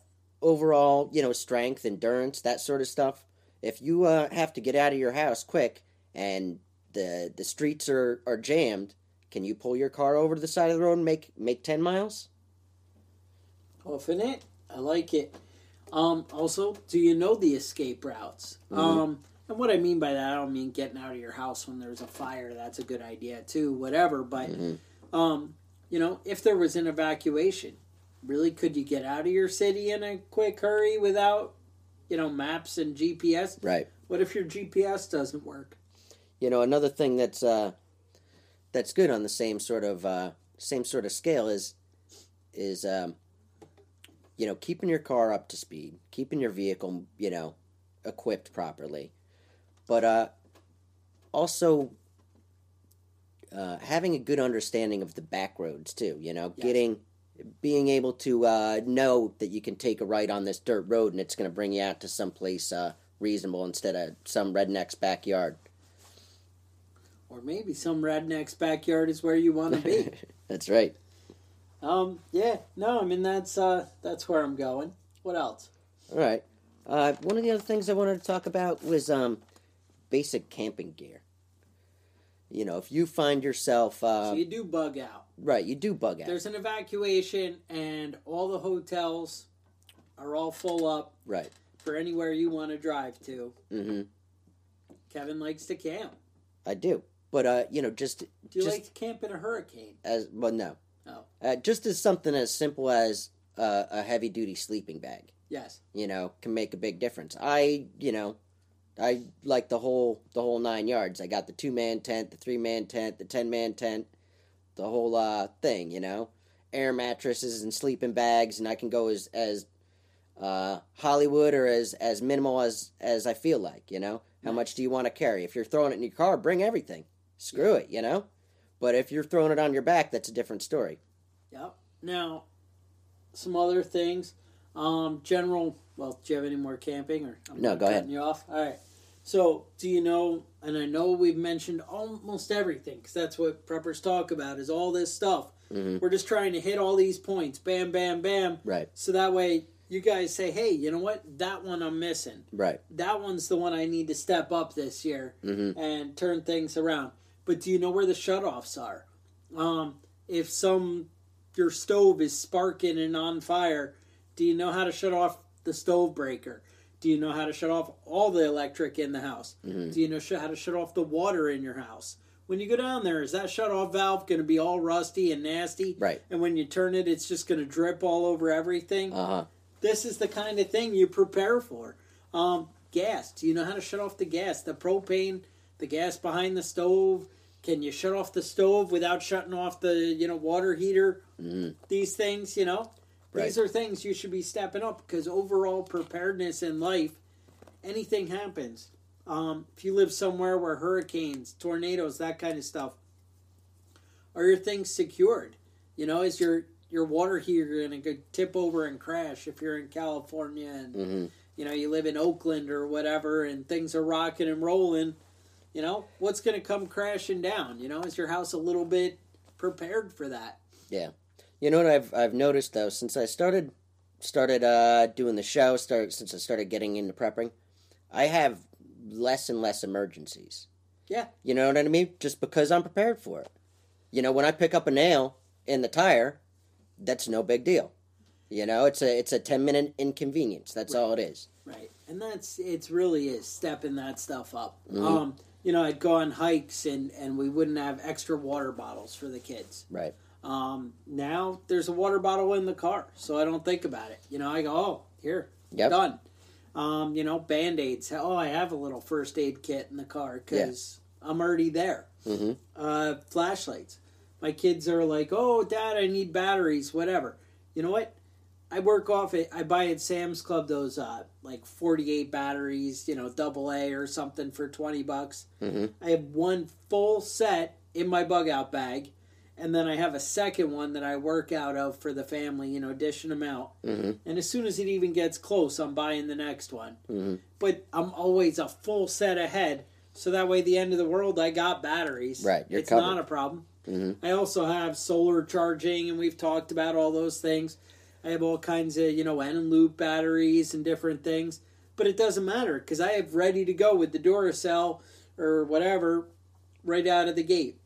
overall 0.42 1.10
you 1.14 1.22
know 1.22 1.34
strength, 1.34 1.86
endurance, 1.86 2.42
that 2.42 2.62
sort 2.62 2.82
of 2.82 2.88
stuff. 2.88 3.24
If 3.62 3.82
you 3.82 4.06
uh, 4.06 4.34
have 4.34 4.54
to 4.54 4.62
get 4.62 4.76
out 4.76 4.94
of 4.94 5.00
your 5.00 5.14
house 5.14 5.44
quick 5.44 5.84
and 6.14 6.60
the 6.94 7.34
the 7.36 7.44
streets 7.44 7.90
are, 7.90 8.22
are 8.26 8.38
jammed, 8.38 8.96
can 9.32 9.44
you 9.44 9.56
pull 9.56 9.76
your 9.76 9.90
car 9.90 10.16
over 10.16 10.36
to 10.36 10.42
the 10.42 10.48
side 10.48 10.70
of 10.70 10.78
the 10.78 10.84
road 10.84 10.94
and 10.94 11.06
make 11.06 11.32
make 11.38 11.64
ten 11.64 11.82
miles? 11.82 12.30
Hoofing 13.84 14.22
it. 14.22 14.44
I 14.70 14.80
like 14.80 15.14
it. 15.14 15.36
Um, 15.92 16.26
also, 16.32 16.76
do 16.88 16.98
you 16.98 17.14
know 17.14 17.36
the 17.36 17.54
escape 17.54 18.04
routes? 18.04 18.58
Mm-hmm. 18.72 18.80
Um, 18.80 19.20
and 19.54 19.60
what 19.60 19.72
I 19.72 19.78
mean 19.78 20.00
by 20.00 20.14
that, 20.14 20.32
I 20.32 20.36
don't 20.36 20.52
mean 20.52 20.72
getting 20.72 20.98
out 20.98 21.12
of 21.12 21.18
your 21.18 21.32
house 21.32 21.68
when 21.68 21.80
there's 21.80 22.02
a 22.02 22.08
fire. 22.08 22.54
That's 22.54 22.80
a 22.80 22.84
good 22.84 23.02
idea 23.02 23.42
too. 23.42 23.72
Whatever, 23.74 24.24
but 24.24 24.50
Mm-hmm. 24.50 25.16
um, 25.16 25.56
you 25.90 26.00
know, 26.00 26.20
if 26.26 26.42
there 26.44 26.58
was 26.58 26.76
an 26.76 26.88
evacuation, 26.88 27.78
really, 28.26 28.50
could 28.52 28.76
you 28.76 28.84
get 28.84 29.06
out 29.06 29.22
of 29.22 29.28
your 29.28 29.48
city 29.48 29.92
in 29.92 30.02
a 30.04 30.18
quick 30.32 30.60
hurry 30.60 30.98
without, 30.98 31.54
you 32.10 32.18
know, 32.18 32.30
maps 32.30 32.80
and 32.80 32.96
GPS? 32.98 33.60
Right. 33.62 33.88
What 34.08 34.20
if 34.20 34.34
your 34.34 34.44
GPS 34.44 35.10
doesn't 35.10 35.46
work? 35.46 35.78
You 36.40 36.50
know, 36.50 36.62
another 36.62 36.90
thing 36.90 37.16
that's 37.16 37.44
uh, 37.44 37.72
that's 38.72 38.92
good 38.92 39.10
on 39.12 39.22
the 39.24 39.30
same 39.30 39.60
sort 39.60 39.84
of 39.84 40.06
uh, 40.06 40.32
same 40.58 40.84
sort 40.84 41.06
of 41.06 41.12
scale 41.12 41.48
is 41.48 41.76
is 42.54 42.86
um, 42.86 43.16
you 44.36 44.46
know 44.48 44.56
keeping 44.56 44.90
your 44.90 45.00
car 45.00 45.32
up 45.32 45.48
to 45.50 45.58
speed, 45.58 46.00
keeping 46.12 46.40
your 46.40 46.50
vehicle 46.52 47.06
you 47.18 47.30
know 47.30 47.54
equipped 48.04 48.52
properly, 48.52 49.12
but 49.88 50.04
uh, 50.04 50.28
also 51.32 51.92
uh, 53.56 53.78
having 53.80 54.16
a 54.16 54.20
good 54.20 54.40
understanding 54.40 55.02
of 55.02 55.16
the 55.16 55.22
back 55.22 55.60
roads 55.60 55.94
too. 55.94 56.18
You 56.20 56.34
know, 56.34 56.54
Yes. 56.58 56.64
getting 56.66 57.00
being 57.62 57.88
able 57.90 58.14
to 58.14 58.46
uh, 58.46 58.82
know 58.86 59.34
that 59.40 59.48
you 59.48 59.60
can 59.60 59.76
take 59.76 60.00
a 60.02 60.06
right 60.06 60.30
on 60.30 60.46
this 60.46 60.60
dirt 60.60 60.86
road 60.88 61.14
and 61.14 61.20
it's 61.20 61.36
going 61.36 61.50
to 61.50 61.54
bring 61.54 61.74
you 61.74 61.82
out 61.82 62.00
to 62.00 62.08
someplace 62.08 62.72
uh, 62.72 62.94
reasonable 63.20 63.66
instead 63.66 63.96
of 63.96 64.16
some 64.24 64.54
redneck's 64.54 64.96
backyard. 64.96 65.58
Or 67.30 67.42
maybe 67.42 67.74
some 67.74 68.02
redneck's 68.04 68.54
backyard 68.54 69.10
is 69.10 69.24
where 69.24 69.36
you 69.36 69.52
want 69.52 69.74
to 69.74 69.80
be. 69.82 70.10
That's 70.48 70.70
right. 70.70 70.96
um, 71.82 72.20
yeah, 72.32 72.58
no, 72.76 73.02
I 73.02 73.04
mean 73.06 73.24
that's 73.24 73.58
uh, 73.58 73.88
that's 74.04 74.30
where 74.30 74.44
I'm 74.44 74.56
going. 74.56 74.94
What 75.24 75.36
else? 75.36 75.70
All 76.12 76.20
right. 76.20 76.44
Uh, 76.86 77.14
one 77.24 77.38
of 77.38 77.44
the 77.44 77.52
other 77.52 77.62
things 77.64 77.90
I 77.90 77.94
wanted 77.94 78.20
to 78.22 78.28
talk 78.28 78.46
about 78.46 78.84
was 78.84 79.10
um, 79.10 79.40
basic 80.14 80.52
camping 80.52 80.94
gear. 80.94 81.22
You 82.52 82.66
know, 82.66 82.78
if 82.78 82.92
you 82.92 83.08
find 83.08 83.44
yourself 83.44 84.04
uh, 84.04 84.30
so 84.30 84.34
you 84.36 84.46
do 84.46 84.64
bug 84.64 85.00
out. 85.00 85.26
right, 85.40 85.66
you 85.66 85.74
do 85.76 85.96
bug 85.96 86.22
out. 86.22 86.28
There's 86.28 86.46
an 86.46 86.54
evacuation, 86.54 87.58
and 87.68 88.16
all 88.26 88.48
the 88.48 88.60
hotels 88.60 89.46
are 90.20 90.36
all 90.36 90.52
full 90.52 90.86
up 90.88 91.16
Right. 91.26 91.50
for 91.80 91.96
anywhere 91.96 92.32
you 92.32 92.52
want 92.52 92.70
to 92.70 92.78
drive 92.78 93.20
to. 93.22 93.54
Mm-hmm. 93.72 94.02
Kevin 95.12 95.40
likes 95.40 95.66
to 95.66 95.76
camp. 95.76 96.14
I 96.68 96.76
do, 96.76 97.02
but 97.32 97.46
uh, 97.48 97.64
you 97.72 97.82
know, 97.82 97.90
just 97.90 98.20
Do 98.20 98.26
you 98.54 98.62
just 98.62 98.68
like 98.78 98.86
to 98.86 98.92
camp 98.92 99.24
in 99.24 99.32
a 99.32 99.38
hurricane? 99.38 99.96
as 100.06 100.28
well, 100.32 100.52
no, 100.52 100.78
Oh, 101.08 101.24
uh, 101.42 101.56
just 101.56 101.88
as 101.88 102.00
something 102.00 102.36
as 102.36 102.54
simple 102.54 102.92
as 102.92 103.30
uh, 103.58 103.86
a 103.90 104.04
heavy 104.04 104.30
duty 104.30 104.54
sleeping 104.54 105.00
bag. 105.00 105.32
yes. 105.50 105.80
You 105.96 106.06
know, 106.06 106.34
can 106.42 106.54
make 106.54 106.76
a 106.76 106.78
big 106.78 107.00
difference. 107.00 107.36
I, 107.42 107.88
you 108.00 108.12
know, 108.12 108.36
I 109.02 109.24
like 109.44 109.70
the 109.70 109.80
whole 109.80 110.22
the 110.34 110.42
whole 110.42 110.60
nine 110.60 110.88
yards. 110.88 111.20
I 111.20 111.28
got 111.28 111.48
the 111.48 111.54
two 111.54 111.72
man 111.72 112.02
tent, 112.02 112.32
the 112.32 112.38
three 112.38 112.58
man 112.58 112.86
tent, 112.86 113.18
the 113.18 113.26
ten 113.26 113.50
man 113.50 113.74
tent, 113.74 114.08
the 114.76 114.84
whole 114.84 115.16
uh 115.16 115.48
thing. 115.62 115.92
You 115.92 116.00
know, 116.00 116.30
air 116.72 116.94
mattresses 116.94 117.64
and 117.64 117.74
sleeping 117.74 118.14
bags, 118.14 118.60
and 118.60 118.68
I 118.68 118.76
can 118.76 118.90
go 118.90 119.08
as 119.08 119.28
as 119.34 119.66
uh, 120.40 120.80
Hollywood 120.98 121.54
or 121.54 121.66
as 121.66 121.94
as 121.96 122.22
minimal 122.22 122.62
as 122.62 122.92
as 123.02 123.26
I 123.26 123.34
feel 123.34 123.60
like. 123.60 123.90
You 123.90 124.00
know, 124.00 124.22
how 124.44 124.52
much 124.52 124.76
do 124.76 124.82
you 124.82 124.90
want 124.90 125.06
to 125.06 125.12
carry? 125.12 125.44
If 125.44 125.56
you're 125.56 125.66
throwing 125.66 125.92
it 125.92 125.96
in 125.96 126.04
your 126.04 126.12
car, 126.12 126.38
bring 126.38 126.62
everything. 126.62 127.06
Screw 127.38 127.74
it. 127.76 127.88
You 127.90 128.02
know, 128.02 128.26
but 128.80 128.96
if 128.96 129.12
you're 129.12 129.24
throwing 129.24 129.52
it 129.52 129.60
on 129.60 129.74
your 129.74 129.82
back, 129.82 130.12
that's 130.12 130.30
a 130.30 130.34
different 130.34 130.62
story. 130.62 131.00
Yep. 131.52 131.76
Now, 132.02 132.44
some 133.34 133.56
other 133.56 133.82
things. 133.82 134.34
Um, 134.76 135.22
general. 135.24 135.78
Well, 135.98 136.20
do 136.24 136.34
you 136.34 136.38
have 136.38 136.46
any 136.46 136.56
more 136.56 136.78
camping, 136.78 137.26
or 137.26 137.38
I'm 137.50 137.62
No, 137.62 137.76
go 137.76 137.86
cutting 137.86 137.98
ahead. 137.98 138.10
You 138.10 138.20
off. 138.20 138.44
All 138.50 138.64
right. 138.66 138.78
So, 139.24 139.68
do 139.78 139.88
you 139.90 140.02
know? 140.02 140.44
And 140.62 140.78
I 140.78 140.86
know 140.86 141.12
we've 141.12 141.38
mentioned 141.38 141.82
almost 141.82 142.52
everything 142.52 142.98
because 142.98 143.14
that's 143.14 143.38
what 143.38 143.66
preppers 143.68 144.02
talk 144.02 144.32
about 144.32 144.60
is 144.60 144.70
all 144.70 144.92
this 144.92 145.14
stuff. 145.14 145.48
Mm-hmm. 145.72 146.00
We're 146.00 146.10
just 146.10 146.28
trying 146.28 146.54
to 146.54 146.60
hit 146.60 146.78
all 146.78 146.96
these 146.96 147.18
points, 147.18 147.58
bam, 147.60 147.92
bam, 147.92 148.22
bam. 148.22 148.60
Right. 148.66 148.90
So 148.94 149.12
that 149.14 149.32
way, 149.34 149.66
you 149.88 150.02
guys 150.02 150.36
say, 150.36 150.52
"Hey, 150.52 150.72
you 150.72 150.92
know 150.92 151.00
what? 151.00 151.24
That 151.38 151.64
one 151.64 151.82
I'm 151.82 152.00
missing. 152.00 152.44
Right. 152.52 152.82
That 152.92 153.22
one's 153.22 153.48
the 153.48 153.56
one 153.56 153.74
I 153.74 153.86
need 153.86 154.08
to 154.08 154.16
step 154.16 154.52
up 154.52 154.74
this 154.74 155.06
year 155.06 155.36
Mm-hmm. 155.44 155.80
and 155.80 156.18
turn 156.18 156.42
things 156.42 156.76
around." 156.76 157.12
But 157.46 157.62
do 157.62 157.72
you 157.72 157.80
know 157.80 157.92
where 157.92 158.06
the 158.06 158.14
shutoffs 158.14 158.82
are? 158.82 159.06
Um, 159.56 159.96
if 160.28 160.50
some 160.50 161.10
your 161.56 161.70
stove 161.70 162.20
is 162.22 162.38
sparking 162.38 162.98
and 162.98 163.16
on 163.16 163.40
fire, 163.42 163.96
do 164.36 164.44
you 164.44 164.56
know 164.56 164.72
how 164.72 164.84
to 164.86 164.92
shut 164.92 165.14
off 165.14 165.38
the 165.64 165.74
stove 165.74 166.16
breaker? 166.16 166.62
Do 167.00 167.10
you 167.10 167.20
know 167.20 167.32
how 167.32 167.46
to 167.46 167.54
shut 167.54 167.70
off 167.70 167.92
all 168.06 168.32
the 168.32 168.46
electric 168.46 168.98
in 168.98 169.12
the 169.12 169.22
house? 169.22 169.56
Mm-hmm. 169.66 169.90
Do 169.92 170.00
you 170.02 170.08
know 170.08 170.20
sh- 170.20 170.34
how 170.40 170.48
to 170.48 170.56
shut 170.56 170.76
off 170.76 170.94
the 170.94 171.02
water 171.02 171.50
in 171.50 171.62
your 171.62 171.80
house? 171.80 172.18
When 172.48 172.60
you 172.60 172.68
go 172.70 172.76
down 172.78 173.04
there, 173.04 173.22
is 173.22 173.32
that 173.34 173.50
shut 173.50 173.72
off 173.72 173.94
valve 173.94 174.28
going 174.28 174.40
to 174.40 174.44
be 174.46 174.60
all 174.60 174.80
rusty 174.80 175.32
and 175.32 175.44
nasty? 175.44 175.96
Right. 176.00 176.22
And 176.30 176.40
when 176.42 176.56
you 176.58 176.66
turn 176.66 176.96
it, 176.96 177.08
it's 177.08 177.28
just 177.28 177.48
going 177.48 177.60
to 177.60 177.66
drip 177.66 178.04
all 178.04 178.26
over 178.26 178.52
everything? 178.52 179.14
Uh 179.14 179.26
huh. 179.26 179.46
this 179.82 180.06
is 180.06 180.18
the 180.18 180.28
kind 180.28 180.60
of 180.60 180.70
thing 180.70 180.94
you 180.96 181.08
prepare 181.08 181.60
for. 181.62 181.96
Um, 182.34 182.70
gas. 182.92 183.32
Do 183.32 183.48
you 183.48 183.54
know 183.54 183.66
how 183.66 183.74
to 183.74 183.82
shut 183.82 184.00
off 184.00 184.18
the 184.18 184.26
gas? 184.26 184.62
The 184.62 184.74
propane, 184.74 185.42
the 185.80 185.88
gas 185.88 186.18
behind 186.18 186.56
the 186.56 186.64
stove. 186.64 187.26
Can 187.64 187.82
you 187.82 187.92
shut 187.92 188.14
off 188.14 188.34
the 188.34 188.42
stove 188.42 188.92
without 188.92 189.24
shutting 189.24 189.54
off 189.54 189.80
the 189.80 189.94
you 189.96 190.28
know 190.28 190.36
water 190.36 190.74
heater? 190.74 191.22
These 191.88 192.16
things, 192.16 192.56
you 192.58 192.66
know, 192.66 192.92
these 193.46 193.58
are 193.58 193.68
things 193.68 194.06
you 194.06 194.14
should 194.14 194.32
be 194.32 194.42
stepping 194.42 194.84
up 194.84 195.06
because 195.06 195.28
overall 195.28 195.84
preparedness 195.84 196.62
in 196.64 196.80
life, 196.80 197.12
anything 197.84 198.28
happens. 198.28 198.90
Um, 199.26 199.66
if 199.78 199.84
you 199.86 199.94
live 199.96 200.12
somewhere 200.12 200.58
where 200.58 200.76
hurricanes, 200.76 201.54
tornadoes, 201.54 202.18
that 202.18 202.40
kind 202.40 202.58
of 202.58 202.64
stuff, 202.64 202.94
are 204.36 204.44
your 204.46 204.58
things 204.58 204.90
secured? 204.94 205.56
You 205.96 206.06
know, 206.06 206.22
is 206.22 206.40
your 206.40 206.66
your 206.90 207.06
water 207.06 207.40
heater 207.40 207.88
going 207.88 208.02
to 208.04 208.18
tip 208.32 208.56
over 208.56 208.86
and 208.86 209.00
crash 209.00 209.48
if 209.48 209.62
you're 209.62 209.80
in 209.80 209.88
California 209.88 210.70
and 210.70 210.94
Mm-hmm. 210.96 211.26
you 211.56 211.66
know 211.66 211.72
you 211.72 211.90
live 211.90 212.06
in 212.06 212.18
Oakland 212.18 212.70
or 212.70 212.88
whatever 212.88 213.46
and 213.46 213.68
things 213.68 213.96
are 213.96 214.04
rocking 214.04 214.50
and 214.50 214.62
rolling? 214.62 215.16
You 215.74 215.82
know, 215.82 216.06
what's 216.20 216.40
going 216.40 216.54
to 216.56 216.62
come 216.62 216.86
crashing 216.86 217.42
down? 217.42 217.80
You 217.80 217.90
know, 217.90 218.02
is 218.02 218.16
your 218.18 218.28
house 218.28 218.54
a 218.54 218.60
little 218.60 218.86
bit 218.86 219.20
prepared 219.58 220.14
for 220.14 220.30
that? 220.30 220.60
Yeah. 220.90 221.10
You 221.64 221.72
know 221.72 221.78
what 221.78 221.88
I've 221.88 222.14
I've 222.14 222.34
noticed 222.34 222.74
though 222.74 222.90
since 222.90 223.16
I 223.16 223.24
started 223.24 223.72
started 224.20 224.66
uh 224.66 225.08
doing 225.08 225.38
the 225.38 225.44
show, 225.44 225.78
started 225.78 226.12
since 226.12 226.34
I 226.34 226.38
started 226.38 226.66
getting 226.66 226.98
into 226.98 227.14
prepping, 227.14 227.52
I 228.12 228.24
have 228.26 228.60
less 229.08 229.48
and 229.48 229.62
less 229.62 229.82
emergencies. 229.82 230.68
Yeah, 231.08 231.28
You 231.42 231.54
know 231.54 231.68
what 231.68 231.78
I 231.78 231.84
mean? 231.84 232.16
Just 232.20 232.42
because 232.42 232.70
I'm 232.70 232.82
prepared 232.82 233.22
for 233.22 233.40
it. 233.40 233.50
You 234.12 234.22
know, 234.22 234.34
when 234.34 234.44
I 234.44 234.52
pick 234.52 234.74
up 234.74 234.88
a 234.88 234.92
nail 234.92 235.38
in 235.66 235.82
the 235.82 235.88
tire, 235.88 236.42
that's 237.00 237.30
no 237.30 237.42
big 237.42 237.64
deal. 237.64 237.94
You 238.50 238.66
know, 238.66 238.84
it's 238.84 239.02
a 239.02 239.18
it's 239.18 239.32
a 239.32 239.40
ten 239.40 239.64
minute 239.64 239.94
inconvenience. 239.98 240.74
That's 240.74 240.94
all 240.94 241.14
it 241.14 241.20
is. 241.20 241.48
Right, 241.64 241.92
and 242.10 242.22
that's 242.22 242.60
it's 242.60 242.92
really 242.92 243.30
is 243.30 243.48
stepping 243.48 243.96
that 243.96 244.20
stuff 244.20 244.54
up. 244.54 244.80
Mm-hmm. 244.92 245.02
Um, 245.02 245.36
you 245.64 245.72
know, 245.72 245.84
I'd 245.84 246.00
go 246.00 246.16
on 246.16 246.32
hikes 246.32 246.86
and 246.86 247.10
and 247.12 247.38
we 247.38 247.48
wouldn't 247.48 247.78
have 247.78 248.02
extra 248.04 248.36
water 248.36 248.74
bottles 248.74 249.16
for 249.16 249.30
the 249.30 249.40
kids. 249.40 249.86
Right. 249.90 250.14
Um, 250.44 250.94
now 251.08 251.62
there's 251.68 251.88
a 251.88 251.94
water 251.94 252.20
bottle 252.20 252.54
in 252.54 252.66
the 252.66 252.74
car, 252.74 253.08
so 253.16 253.38
I 253.38 253.46
don't 253.46 253.64
think 253.64 253.86
about 253.86 254.12
it. 254.12 254.20
You 254.30 254.40
know, 254.40 254.50
I 254.52 254.62
go, 254.62 254.76
oh, 254.76 255.02
here, 255.22 255.50
Yep. 255.72 255.90
done. 255.90 256.20
Um, 256.76 257.16
you 257.16 257.24
know, 257.24 257.40
band 257.40 257.80
aids. 257.80 258.12
Oh, 258.12 258.36
I 258.36 258.48
have 258.48 258.72
a 258.72 258.76
little 258.76 259.00
first 259.02 259.38
aid 259.38 259.62
kit 259.64 259.88
in 259.92 259.98
the 259.98 260.04
car 260.04 260.42
because 260.44 261.00
I'm 261.22 261.40
already 261.40 261.70
there. 261.70 262.08
Mhm. 262.26 262.58
Uh, 262.76 263.16
flashlights. 263.30 264.00
My 264.42 264.52
kids 264.52 264.88
are 264.90 265.06
like, 265.06 265.30
oh, 265.32 265.64
dad, 265.64 265.96
I 265.98 266.08
need 266.08 266.34
batteries, 266.34 266.94
whatever. 266.94 267.38
You 267.76 267.84
know 267.84 267.92
what? 267.92 268.14
I 268.72 268.80
work 268.80 269.08
off 269.10 269.36
it. 269.36 269.50
I 269.54 269.62
buy 269.64 269.88
at 269.88 270.02
Sam's 270.02 270.42
Club 270.42 270.68
those 270.68 270.98
uh, 270.98 271.24
like 271.44 271.64
48 271.66 272.32
batteries, 272.32 273.08
you 273.08 273.16
know, 273.16 273.30
double 273.30 273.72
A 273.72 273.94
or 273.94 274.08
something 274.08 274.52
for 274.52 274.68
20 274.68 275.04
bucks. 275.04 275.46
I 275.62 276.10
have 276.10 276.24
one 276.34 276.68
full 276.90 277.22
set 277.22 277.78
in 277.94 278.08
my 278.08 278.24
bug 278.24 278.50
out 278.50 278.72
bag, 278.72 279.12
and 279.58 279.74
then 279.74 279.88
I 279.88 279.96
have 279.96 280.16
a 280.16 280.20
second 280.20 280.72
one 280.72 280.94
that 280.94 281.04
I 281.04 281.18
work 281.18 281.52
out 281.52 281.76
of 281.76 282.00
for 282.00 282.14
the 282.14 282.24
family, 282.24 282.70
you 282.70 282.80
know, 282.80 282.94
dishing 282.94 283.30
them 283.30 283.44
out. 283.44 283.82
Mm-hmm. 283.84 284.12
And 284.26 284.38
as 284.38 284.50
soon 284.50 284.66
as 284.66 284.80
it 284.80 284.88
even 284.88 285.14
gets 285.14 285.38
close, 285.38 285.80
I'm 285.80 285.94
buying 285.94 286.28
the 286.28 286.36
next 286.36 286.74
one. 286.74 286.98
Mm-hmm. 287.10 287.36
But 287.60 287.86
I'm 287.94 288.12
always 288.14 288.60
a 288.60 288.68
full 288.68 289.08
set 289.08 289.38
ahead, 289.38 289.86
so 290.14 290.32
that 290.32 290.48
way, 290.48 290.62
the 290.62 290.78
end 290.78 290.92
of 290.92 291.00
the 291.00 291.06
world, 291.06 291.40
I 291.40 291.50
got 291.50 291.82
batteries. 291.82 292.44
Right, 292.46 292.66
it's 292.70 292.90
covered. 292.90 293.02
not 293.02 293.20
a 293.20 293.24
problem. 293.24 293.66
Mm-hmm. 293.88 294.26
I 294.26 294.32
also 294.32 294.66
have 294.66 294.98
solar 294.98 295.44
charging, 295.44 296.10
and 296.10 296.18
we've 296.18 296.38
talked 296.38 296.72
about 296.72 296.96
all 296.96 297.12
those 297.12 297.40
things. 297.40 297.78
I 298.24 298.30
have 298.30 298.42
all 298.42 298.58
kinds 298.58 298.98
of, 298.98 299.12
you 299.12 299.24
know, 299.24 299.38
Eneloop 299.38 299.98
batteries 299.98 300.74
and 300.74 300.86
different 300.86 301.24
things. 301.24 301.60
But 301.96 302.08
it 302.08 302.18
doesn't 302.18 302.46
matter 302.46 302.80
because 302.80 303.00
I 303.02 303.12
have 303.14 303.36
ready 303.36 303.66
to 303.66 303.74
go 303.74 303.96
with 303.96 304.14
the 304.14 304.20
Duracell 304.20 305.02
or 305.38 305.64
whatever 305.66 306.28
right 306.84 307.06
out 307.06 307.28
of 307.28 307.36
the 307.36 307.44
gate. 307.44 307.80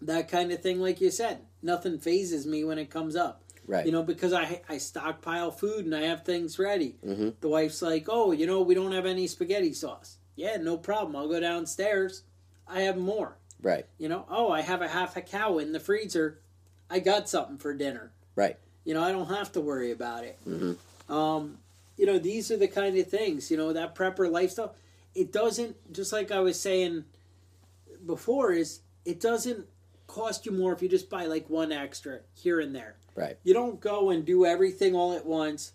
That 0.00 0.28
kind 0.28 0.52
of 0.52 0.62
thing, 0.62 0.80
like 0.80 1.00
you 1.00 1.10
said. 1.10 1.40
Nothing 1.62 1.98
phases 1.98 2.46
me 2.46 2.64
when 2.64 2.78
it 2.78 2.90
comes 2.90 3.16
up. 3.16 3.42
Right. 3.66 3.84
You 3.84 3.92
know, 3.92 4.02
because 4.02 4.32
I 4.32 4.62
I 4.68 4.78
stockpile 4.78 5.50
food 5.50 5.84
and 5.84 5.94
I 5.94 6.02
have 6.02 6.24
things 6.24 6.58
ready. 6.58 6.96
Mm-hmm. 7.04 7.30
The 7.40 7.48
wife's 7.48 7.82
like, 7.82 8.06
"Oh, 8.08 8.32
you 8.32 8.46
know, 8.46 8.62
we 8.62 8.74
don't 8.74 8.92
have 8.92 9.06
any 9.06 9.26
spaghetti 9.26 9.72
sauce." 9.72 10.18
Yeah, 10.36 10.56
no 10.58 10.76
problem. 10.76 11.16
I'll 11.16 11.28
go 11.28 11.40
downstairs. 11.40 12.22
I 12.68 12.82
have 12.82 12.96
more. 12.96 13.38
Right. 13.60 13.86
You 13.98 14.08
know, 14.08 14.26
oh, 14.30 14.50
I 14.50 14.60
have 14.60 14.82
a 14.82 14.88
half 14.88 15.16
a 15.16 15.22
cow 15.22 15.58
in 15.58 15.72
the 15.72 15.80
freezer. 15.80 16.40
I 16.88 17.00
got 17.00 17.28
something 17.28 17.58
for 17.58 17.74
dinner. 17.74 18.12
Right. 18.36 18.56
You 18.84 18.94
know, 18.94 19.02
I 19.02 19.10
don't 19.10 19.28
have 19.28 19.50
to 19.52 19.60
worry 19.60 19.90
about 19.90 20.24
it. 20.24 20.38
Mm-hmm. 20.46 21.12
Um, 21.12 21.58
you 21.96 22.06
know, 22.06 22.18
these 22.18 22.50
are 22.50 22.56
the 22.56 22.68
kind 22.68 22.96
of 22.96 23.08
things. 23.08 23.50
You 23.50 23.56
know, 23.56 23.72
that 23.72 23.94
prepper 23.94 24.30
lifestyle. 24.30 24.74
It 25.14 25.32
doesn't 25.32 25.92
just 25.92 26.12
like 26.12 26.30
I 26.30 26.40
was 26.40 26.60
saying 26.60 27.04
before. 28.04 28.52
Is 28.52 28.80
it 29.04 29.20
doesn't 29.20 29.66
cost 30.06 30.46
you 30.46 30.52
more 30.52 30.72
if 30.72 30.82
you 30.82 30.88
just 30.88 31.10
buy 31.10 31.26
like 31.26 31.48
one 31.50 31.72
extra 31.72 32.20
here 32.34 32.60
and 32.60 32.74
there. 32.74 32.96
Right. 33.14 33.38
You 33.44 33.54
don't 33.54 33.80
go 33.80 34.10
and 34.10 34.24
do 34.24 34.44
everything 34.46 34.94
all 34.94 35.14
at 35.14 35.26
once. 35.26 35.72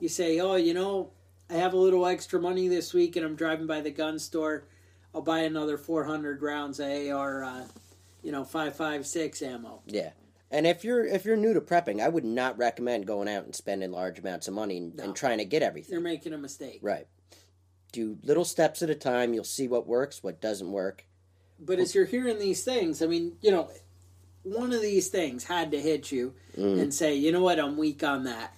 You 0.00 0.08
say, 0.08 0.38
oh, 0.40 0.56
you 0.56 0.74
know, 0.74 1.10
I 1.50 1.54
have 1.54 1.72
a 1.74 1.78
little 1.78 2.06
extra 2.06 2.40
money 2.40 2.68
this 2.68 2.94
week 2.94 3.16
and 3.16 3.24
I'm 3.24 3.36
driving 3.36 3.66
by 3.66 3.80
the 3.80 3.90
gun 3.90 4.18
store. 4.18 4.64
I'll 5.14 5.22
buy 5.22 5.40
another 5.40 5.78
400 5.78 6.42
rounds 6.42 6.80
of 6.80 6.86
AR, 6.88 7.44
uh, 7.44 7.64
you 8.22 8.32
know, 8.32 8.44
556 8.44 9.42
ammo. 9.42 9.80
Yeah. 9.86 10.10
And 10.50 10.66
if 10.66 10.84
you're 10.84 11.04
if 11.04 11.24
you're 11.24 11.36
new 11.36 11.52
to 11.54 11.60
prepping, 11.60 12.00
I 12.00 12.08
would 12.08 12.24
not 12.24 12.56
recommend 12.58 13.06
going 13.06 13.28
out 13.28 13.44
and 13.44 13.54
spending 13.54 13.90
large 13.90 14.18
amounts 14.20 14.46
of 14.46 14.54
money 14.54 14.76
and, 14.78 14.94
No. 14.96 15.04
and 15.04 15.16
trying 15.16 15.38
to 15.38 15.44
get 15.44 15.62
everything. 15.62 15.92
You're 15.92 16.00
making 16.00 16.32
a 16.32 16.38
mistake. 16.38 16.78
Right. 16.82 17.06
Do 17.92 18.18
little 18.22 18.44
steps 18.44 18.82
at 18.82 18.90
a 18.90 18.94
time. 18.94 19.34
You'll 19.34 19.44
see 19.44 19.66
what 19.68 19.86
works, 19.86 20.22
what 20.22 20.40
doesn't 20.40 20.70
work. 20.70 21.06
But 21.58 21.78
as 21.78 21.94
you're 21.94 22.04
hearing 22.04 22.38
these 22.38 22.64
things, 22.64 23.02
I 23.02 23.06
mean, 23.06 23.36
you 23.40 23.50
know, 23.50 23.70
one 24.42 24.72
of 24.72 24.82
these 24.82 25.08
things 25.08 25.44
had 25.44 25.70
to 25.70 25.80
hit 25.80 26.12
you 26.12 26.34
mm-hmm. 26.56 26.80
and 26.80 26.94
say, 26.94 27.14
you 27.14 27.32
know 27.32 27.42
what, 27.42 27.58
I'm 27.58 27.76
weak 27.76 28.02
on 28.02 28.24
that. 28.24 28.56